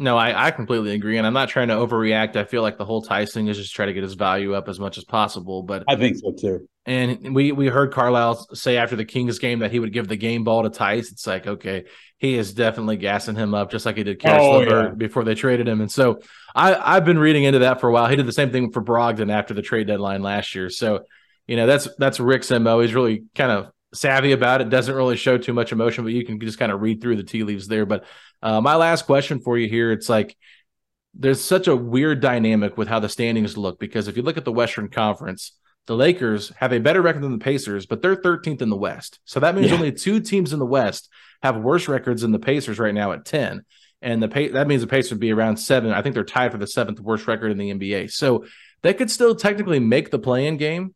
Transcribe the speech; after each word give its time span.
No, 0.00 0.16
I, 0.16 0.46
I 0.46 0.50
completely 0.50 0.92
agree, 0.92 1.18
and 1.18 1.26
I'm 1.26 1.34
not 1.34 1.50
trying 1.50 1.68
to 1.68 1.74
overreact. 1.74 2.34
I 2.34 2.44
feel 2.44 2.62
like 2.62 2.78
the 2.78 2.86
whole 2.86 3.02
Theis 3.02 3.34
thing 3.34 3.48
is 3.48 3.58
just 3.58 3.74
try 3.74 3.84
to 3.84 3.92
get 3.92 4.02
his 4.02 4.14
value 4.14 4.54
up 4.54 4.66
as 4.66 4.80
much 4.80 4.96
as 4.96 5.04
possible. 5.04 5.62
But 5.62 5.84
I 5.88 5.96
think 5.96 6.16
so 6.16 6.32
too. 6.32 6.66
And 6.86 7.34
we 7.34 7.52
we 7.52 7.66
heard 7.66 7.92
Carlisle 7.92 8.54
say 8.54 8.78
after 8.78 8.96
the 8.96 9.04
Kings 9.04 9.38
game 9.38 9.58
that 9.58 9.70
he 9.70 9.78
would 9.78 9.92
give 9.92 10.08
the 10.08 10.16
game 10.16 10.42
ball 10.42 10.62
to 10.62 10.70
Theis. 10.70 11.12
It's 11.12 11.26
like 11.26 11.46
okay, 11.46 11.84
he 12.16 12.34
is 12.34 12.54
definitely 12.54 12.96
gassing 12.96 13.36
him 13.36 13.52
up, 13.52 13.70
just 13.70 13.84
like 13.84 13.98
he 13.98 14.02
did 14.02 14.20
Caris 14.20 14.40
oh, 14.42 14.60
yeah. 14.62 14.88
before 14.88 15.22
they 15.22 15.34
traded 15.34 15.68
him. 15.68 15.82
And 15.82 15.92
so 15.92 16.20
I 16.54 16.74
I've 16.74 17.04
been 17.04 17.18
reading 17.18 17.44
into 17.44 17.58
that 17.58 17.78
for 17.78 17.90
a 17.90 17.92
while. 17.92 18.08
He 18.08 18.16
did 18.16 18.24
the 18.24 18.32
same 18.32 18.50
thing 18.50 18.72
for 18.72 18.82
Brogdon 18.82 19.30
after 19.30 19.52
the 19.52 19.60
trade 19.60 19.86
deadline 19.86 20.22
last 20.22 20.54
year. 20.54 20.70
So 20.70 21.04
you 21.46 21.56
know 21.56 21.66
that's 21.66 21.94
that's 21.98 22.18
Rick's 22.18 22.50
mo. 22.50 22.80
He's 22.80 22.94
really 22.94 23.24
kind 23.34 23.52
of 23.52 23.70
savvy 23.92 24.32
about 24.32 24.60
it. 24.60 24.70
Doesn't 24.70 24.94
really 24.94 25.16
show 25.16 25.38
too 25.38 25.52
much 25.52 25.72
emotion, 25.72 26.04
but 26.04 26.12
you 26.12 26.24
can 26.24 26.38
just 26.40 26.58
kind 26.58 26.72
of 26.72 26.80
read 26.80 27.00
through 27.00 27.16
the 27.16 27.22
tea 27.22 27.44
leaves 27.44 27.68
there. 27.68 27.86
But 27.86 28.04
uh, 28.42 28.60
my 28.60 28.76
last 28.76 29.06
question 29.06 29.40
for 29.40 29.58
you 29.58 29.68
here, 29.68 29.92
it's 29.92 30.08
like 30.08 30.36
there's 31.14 31.40
such 31.40 31.66
a 31.66 31.76
weird 31.76 32.20
dynamic 32.20 32.76
with 32.76 32.88
how 32.88 33.00
the 33.00 33.08
standings 33.08 33.56
look 33.56 33.80
because 33.80 34.08
if 34.08 34.16
you 34.16 34.22
look 34.22 34.36
at 34.36 34.44
the 34.44 34.52
Western 34.52 34.88
Conference, 34.88 35.52
the 35.86 35.96
Lakers 35.96 36.50
have 36.56 36.72
a 36.72 36.78
better 36.78 37.02
record 37.02 37.22
than 37.22 37.32
the 37.32 37.44
Pacers, 37.44 37.86
but 37.86 38.00
they're 38.00 38.16
13th 38.16 38.62
in 38.62 38.70
the 38.70 38.76
West. 38.76 39.18
So 39.24 39.40
that 39.40 39.54
means 39.54 39.68
yeah. 39.68 39.74
only 39.74 39.92
two 39.92 40.20
teams 40.20 40.52
in 40.52 40.58
the 40.58 40.66
West 40.66 41.08
have 41.42 41.56
worse 41.56 41.88
records 41.88 42.22
than 42.22 42.32
the 42.32 42.38
Pacers 42.38 42.78
right 42.78 42.94
now 42.94 43.12
at 43.12 43.24
10. 43.24 43.64
And 44.02 44.22
the 44.22 44.50
that 44.52 44.66
means 44.66 44.82
the 44.82 44.86
Pacers 44.86 45.12
would 45.12 45.20
be 45.20 45.32
around 45.32 45.56
seven. 45.58 45.90
I 45.90 46.00
think 46.00 46.14
they're 46.14 46.24
tied 46.24 46.52
for 46.52 46.58
the 46.58 46.66
seventh 46.66 47.00
worst 47.00 47.26
record 47.26 47.50
in 47.50 47.58
the 47.58 47.70
NBA. 47.72 48.10
So 48.12 48.46
they 48.82 48.94
could 48.94 49.10
still 49.10 49.34
technically 49.34 49.78
make 49.78 50.10
the 50.10 50.18
play-in 50.18 50.56
game 50.56 50.94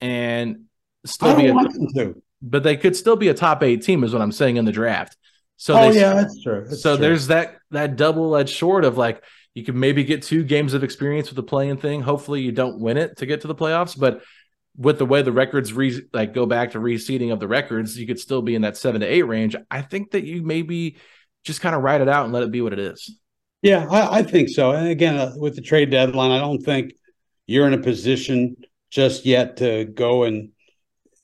and 0.00 0.66
still 1.04 1.34
be 1.34 1.48
a, 1.48 2.14
but 2.42 2.62
they 2.62 2.76
could 2.76 2.96
still 2.96 3.16
be 3.16 3.28
a 3.28 3.34
top 3.34 3.62
eight 3.62 3.82
team, 3.82 4.04
is 4.04 4.12
what 4.12 4.22
I'm 4.22 4.32
saying 4.32 4.56
in 4.56 4.64
the 4.64 4.72
draft. 4.72 5.16
So 5.56 5.74
oh 5.76 5.92
they, 5.92 6.00
yeah, 6.00 6.14
that's 6.14 6.42
true. 6.42 6.64
That's 6.68 6.82
so 6.82 6.96
true. 6.96 7.06
there's 7.06 7.28
that 7.28 7.56
that 7.70 7.96
double 7.96 8.36
edged 8.36 8.56
sword 8.56 8.84
of 8.84 8.98
like 8.98 9.22
you 9.54 9.64
could 9.64 9.74
maybe 9.74 10.04
get 10.04 10.22
two 10.22 10.44
games 10.44 10.74
of 10.74 10.84
experience 10.84 11.28
with 11.30 11.36
the 11.36 11.42
play-in 11.42 11.78
thing. 11.78 12.02
Hopefully 12.02 12.42
you 12.42 12.52
don't 12.52 12.78
win 12.78 12.98
it 12.98 13.16
to 13.18 13.26
get 13.26 13.40
to 13.40 13.48
the 13.48 13.54
playoffs, 13.54 13.98
but 13.98 14.22
with 14.76 14.98
the 14.98 15.06
way 15.06 15.22
the 15.22 15.32
records 15.32 15.72
re- 15.72 16.02
like 16.12 16.34
go 16.34 16.44
back 16.44 16.72
to 16.72 16.78
reseeding 16.78 17.32
of 17.32 17.40
the 17.40 17.48
records, 17.48 17.98
you 17.98 18.06
could 18.06 18.20
still 18.20 18.42
be 18.42 18.54
in 18.54 18.62
that 18.62 18.76
seven 18.76 19.00
to 19.00 19.06
eight 19.06 19.22
range. 19.22 19.56
I 19.70 19.80
think 19.80 20.10
that 20.10 20.24
you 20.24 20.42
maybe 20.42 20.98
just 21.44 21.62
kind 21.62 21.74
of 21.74 21.82
write 21.82 22.02
it 22.02 22.08
out 22.08 22.24
and 22.24 22.34
let 22.34 22.42
it 22.42 22.50
be 22.50 22.60
what 22.60 22.74
it 22.74 22.78
is. 22.78 23.18
Yeah, 23.62 23.86
I, 23.90 24.18
I 24.18 24.22
think 24.22 24.50
so. 24.50 24.72
And 24.72 24.88
again, 24.88 25.16
uh, 25.16 25.32
with 25.36 25.56
the 25.56 25.62
trade 25.62 25.90
deadline, 25.90 26.30
I 26.30 26.38
don't 26.38 26.62
think 26.62 26.92
you're 27.46 27.66
in 27.66 27.72
a 27.72 27.78
position 27.78 28.56
just 28.90 29.24
yet 29.24 29.56
to 29.58 29.86
go 29.86 30.24
and 30.24 30.50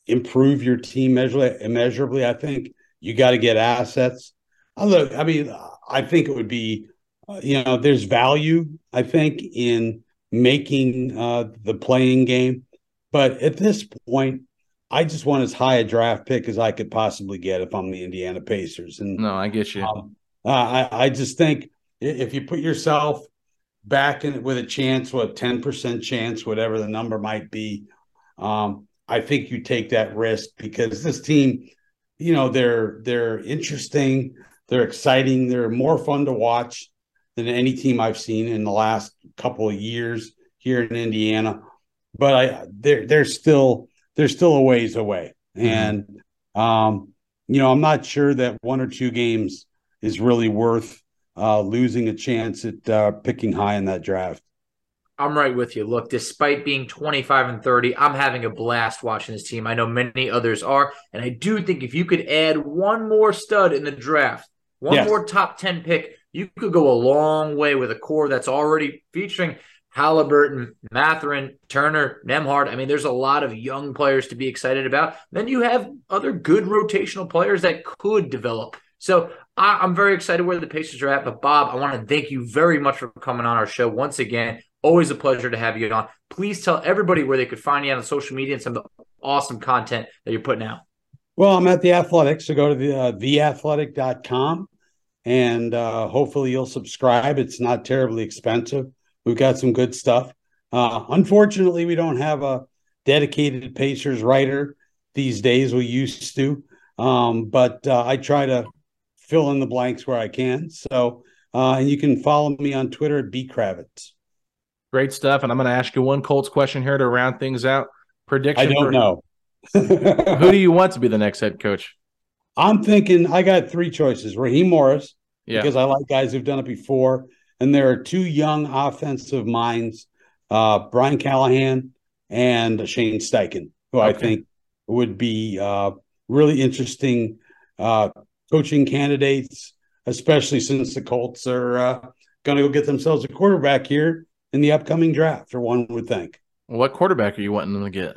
improve 0.07 0.63
your 0.63 0.77
team 0.77 1.15
measurably. 1.15 1.57
immeasurably. 1.61 2.27
I 2.27 2.35
think 2.35 2.75
you 3.01 3.15
got 3.15 3.33
to 3.33 3.39
get 3.39 3.57
assets. 3.57 4.33
I 4.77 4.85
look, 4.85 5.13
I 5.15 5.25
mean, 5.25 5.55
I 5.89 6.03
think 6.03 6.29
it 6.29 6.35
would 6.35 6.49
be, 6.49 6.87
uh, 7.29 7.41
you 7.43 7.63
know, 7.63 7.77
there's 7.77 8.05
value. 8.05 8.79
I 8.93 9.03
think 9.03 9.43
in 9.43 10.03
making 10.31 11.17
uh, 11.19 11.51
the 11.63 11.75
play-in 11.75 12.25
game, 12.25 12.65
but 13.11 13.43
at 13.43 13.57
this 13.57 13.85
point, 14.09 14.43
I 14.91 15.05
just 15.05 15.25
want 15.25 15.43
as 15.43 15.53
high 15.53 15.77
a 15.77 15.85
draft 15.85 16.27
pick 16.27 16.49
as 16.49 16.59
I 16.59 16.73
could 16.73 16.91
possibly 16.91 17.39
get 17.39 17.63
if 17.63 17.75
I'm 17.75 17.91
the 17.91 18.05
Indiana 18.05 18.41
Pacers. 18.41 19.01
And 19.01 19.19
no, 19.19 19.35
I 19.35 19.49
get 19.49 19.75
you. 19.75 19.83
Um, 19.83 20.17
I 20.45 20.89
I 20.91 21.09
just 21.09 21.39
think 21.39 21.71
if 22.01 22.35
you 22.35 22.43
put 22.43 22.59
yourself 22.59 23.25
back 23.85 24.25
in 24.25 24.43
with 24.43 24.59
a 24.59 24.63
chance, 24.63 25.13
what 25.13 25.37
ten 25.37 25.63
percent 25.63 26.03
chance, 26.03 26.45
whatever 26.45 26.79
the 26.79 26.89
number 26.89 27.19
might 27.19 27.51
be, 27.51 27.85
um, 28.39 28.87
I 29.13 29.21
think 29.21 29.51
you 29.51 29.61
take 29.61 29.91
that 29.91 30.17
risk 30.17 30.49
because 30.57 31.03
this 31.03 31.21
team, 31.21 31.69
you 32.19 32.33
know, 32.33 32.49
they're 32.49 33.01
they're 33.03 33.41
interesting, 33.41 34.35
they're 34.69 34.85
exciting, 34.85 35.49
they're 35.49 35.69
more 35.69 35.99
fun 35.99 36.25
to 36.25 36.33
watch 36.33 36.91
than 37.37 37.47
any 37.47 37.75
team 37.75 38.01
I've 38.01 38.17
seen 38.17 38.49
in 38.49 38.65
the 38.65 38.71
last 38.71 39.15
couple 39.37 39.69
of 39.69 39.75
years 39.75 40.33
here 40.57 40.83
in 40.83 40.97
Indiana. 40.97 41.61
But 42.17 42.35
I 42.35 42.67
they're 42.71 43.07
they're 43.07 43.27
still 43.27 43.89
they're 44.17 44.29
still 44.29 44.57
a 44.57 44.63
ways 44.63 44.97
away. 44.97 45.35
Mm-hmm. 45.59 45.67
And 45.67 46.23
um, 46.55 47.13
you 47.49 47.59
know, 47.59 47.71
I'm 47.71 47.83
not 47.83 48.07
sure 48.07 48.33
that 48.33 48.57
one 48.63 48.81
or 48.81 48.87
two 48.87 49.11
games 49.11 49.67
is 50.01 50.21
really 50.21 50.49
worth 50.49 51.03
uh, 51.37 51.61
losing 51.61 52.09
a 52.09 52.15
chance 52.15 52.65
at 52.65 52.89
uh, 52.89 53.11
picking 53.11 53.53
high 53.53 53.75
in 53.75 53.85
that 53.87 54.03
draft. 54.03 54.43
I'm 55.23 55.37
right 55.37 55.55
with 55.55 55.77
you. 55.77 55.85
Look, 55.85 56.11
despite 56.11 56.65
being 56.65 56.87
25 56.87 57.49
and 57.49 57.63
30, 57.63 57.97
I'm 57.97 58.15
having 58.15 58.45
a 58.45 58.51
blast 58.51 59.03
watching 59.03 59.35
this 59.35 59.49
team. 59.49 59.67
I 59.67 59.75
know 59.75 59.87
many 59.87 60.31
others 60.31 60.63
are. 60.63 60.93
And 61.13 61.23
I 61.23 61.29
do 61.29 61.63
think 61.63 61.83
if 61.83 61.95
you 61.95 62.05
could 62.05 62.27
add 62.27 62.57
one 62.59 63.09
more 63.09 63.33
stud 63.33 63.73
in 63.73 63.85
the 63.85 63.91
draft, 63.91 64.49
one 64.81 64.95
yes. 64.95 65.09
more 65.09 65.25
top 65.25 65.59
10 65.59 65.83
pick, 65.83 66.17
you 66.33 66.49
could 66.59 66.73
go 66.73 66.91
a 66.91 66.95
long 66.95 67.57
way 67.57 67.75
with 67.75 67.91
a 67.91 67.95
core 67.95 68.29
that's 68.29 68.49
already 68.49 69.05
featuring 69.13 69.57
Haliburton, 69.95 70.73
Mathurin, 70.91 71.59
Turner, 71.69 72.23
Nembhard. 72.27 72.69
I 72.69 72.77
mean, 72.77 72.89
there's 72.89 73.05
a 73.05 73.13
lot 73.13 73.45
of 73.45 73.55
young 73.55 73.95
players 73.95 74.29
to 74.29 74.35
be 74.35 74.49
excited 74.49 74.87
about. 74.87 75.17
Then 75.31 75.49
you 75.49 75.61
have 75.61 75.91
other 76.09 76.33
good 76.33 76.65
rotational 76.65 77.29
players 77.29 77.63
that 77.63 77.85
could 77.85 78.31
develop. 78.31 78.77
So 78.99 79.31
I, 79.57 79.85
am 79.85 79.95
very 79.95 80.15
excited 80.15 80.45
where 80.45 80.59
the 80.59 80.67
Pacers 80.67 81.03
are 81.03 81.09
at. 81.09 81.25
But 81.25 81.43
Bob, 81.43 81.71
I 81.71 81.77
want 81.77 82.01
to 82.01 82.07
thank 82.07 82.31
you 82.31 82.49
very 82.49 82.79
much 82.79 82.99
for 82.99 83.09
coming 83.09 83.47
on 83.47 83.57
our 83.57 83.67
show 83.67 83.89
once 83.89 84.19
again. 84.19 84.63
Always 84.83 85.11
a 85.11 85.15
pleasure 85.15 85.51
to 85.51 85.57
have 85.57 85.79
you 85.79 85.93
on. 85.93 86.09
Please 86.29 86.65
tell 86.65 86.83
everybody 86.85 87.23
where 87.23 87.37
they 87.37 87.47
could 87.47 87.61
find 87.61 87.87
you 87.87 87.93
on 87.93 88.03
social 88.03 88.37
media 88.37 88.55
and 88.55 88.63
some 88.63 88.77
of 88.77 88.83
the 88.83 89.05
awesome 89.23 89.61
content 89.61 90.09
that 90.25 90.33
you're 90.33 90.41
putting 90.41 90.65
out. 90.65 90.81
Well, 91.37 91.57
I'm 91.57 91.67
at 91.69 91.81
the 91.81 91.93
Athletic, 91.93 92.41
so 92.41 92.55
go 92.55 92.69
to 92.69 92.75
the 92.75 92.99
uh, 92.99 93.13
theathletic.com 93.13 94.69
and 95.25 95.75
uh, 95.75 96.09
hopefully 96.09 96.51
you'll 96.51 96.67
subscribe. 96.67 97.39
It's 97.39 97.61
not 97.61 97.85
terribly 97.85 98.23
expensive. 98.23 98.87
We've 99.25 99.37
got 99.37 99.59
some 99.59 99.73
good 99.73 99.95
stuff. 99.95 100.33
Uh, 100.73 101.05
unfortunately, 101.11 101.85
we 101.85 101.95
don't 101.95 102.17
have 102.17 102.43
a 102.43 102.65
dedicated 103.05 103.75
Pacers 103.75 104.23
writer 104.23 104.77
these 105.15 105.41
days. 105.41 105.75
We 105.75 105.85
used 105.85 106.35
to, 106.37 106.65
um, 106.99 107.47
but 107.47 107.87
uh, 107.87 108.05
I 108.07 108.17
try 108.17 108.47
to 108.47 108.67
fill 109.19 109.51
in 109.51 109.61
the 109.61 109.67
blanks 109.67 110.07
where 110.07 110.19
I 110.19 110.29
can. 110.29 110.71
So, 110.71 111.25
uh, 111.55 111.77
and 111.79 111.89
you 111.89 111.99
can 111.99 112.23
follow 112.23 112.51
me 112.51 112.73
on 112.75 112.91
Twitter 112.91 113.19
at 113.19 113.31
B 113.31 113.49
Kravitz. 113.49 114.13
Great 114.93 115.13
stuff. 115.13 115.43
And 115.43 115.51
I'm 115.51 115.57
going 115.57 115.67
to 115.67 115.73
ask 115.73 115.95
you 115.97 116.03
one 116.03 116.23
Colts 116.23 116.49
question 116.49 116.83
here 116.83 116.99
to 116.99 117.07
round 117.07 117.41
things 117.41 117.65
out. 117.65 117.89
Prediction. 118.27 118.69
I 118.69 118.73
don't 118.73 118.85
for, 118.85 118.91
know. 118.93 119.23
who 119.73 120.51
do 120.51 120.57
you 120.57 120.71
want 120.71 120.93
to 120.93 121.01
be 121.01 121.09
the 121.09 121.19
next 121.19 121.41
head 121.41 121.61
coach? 121.61 121.97
I'm 122.57 122.83
thinking 122.83 123.33
I 123.33 123.43
got 123.43 123.71
three 123.71 123.91
choices: 123.91 124.37
Raheem 124.37 124.69
Morris, 124.69 125.15
yeah. 125.47 125.61
because 125.61 125.77
I 125.77 125.85
like 125.85 126.07
guys 126.09 126.33
who've 126.33 126.45
done 126.45 126.59
it 126.59 126.67
before, 126.67 127.27
and 127.61 127.75
there 127.75 127.89
are 127.91 127.97
two 127.97 128.21
young 128.21 128.67
offensive 128.67 129.47
minds, 129.47 130.07
uh, 130.51 130.91
Brian 130.91 131.17
Callahan 131.17 131.93
and 132.29 132.87
Shane 132.87 133.21
Steichen, 133.21 133.71
who 133.93 134.01
okay. 134.01 134.09
I 134.09 134.13
think 134.13 134.47
would 134.87 135.17
be 135.17 135.59
uh, 135.59 135.93
really 136.29 136.61
interesting 136.61 137.39
uh, 137.79 138.11
coaching 138.51 138.85
candidates, 138.85 139.73
especially 140.05 140.61
since 140.61 140.95
the 140.95 141.03
Colts 141.03 141.47
are 141.47 141.79
uh, 141.79 142.01
going 142.43 142.59
to 142.59 142.65
go 142.65 142.69
get 142.69 142.85
themselves 142.85 143.25
a 143.25 143.29
quarterback 143.29 143.87
here 143.87 144.27
in 144.53 144.61
the 144.61 144.73
upcoming 144.73 145.13
draft, 145.13 145.55
or 145.55 145.61
one 145.61 145.87
would 145.89 146.07
think. 146.07 146.41
What 146.67 146.93
quarterback 146.93 147.39
are 147.39 147.43
you 147.43 147.53
wanting 147.53 147.75
them 147.75 147.85
to 147.85 147.91
get? 147.91 148.17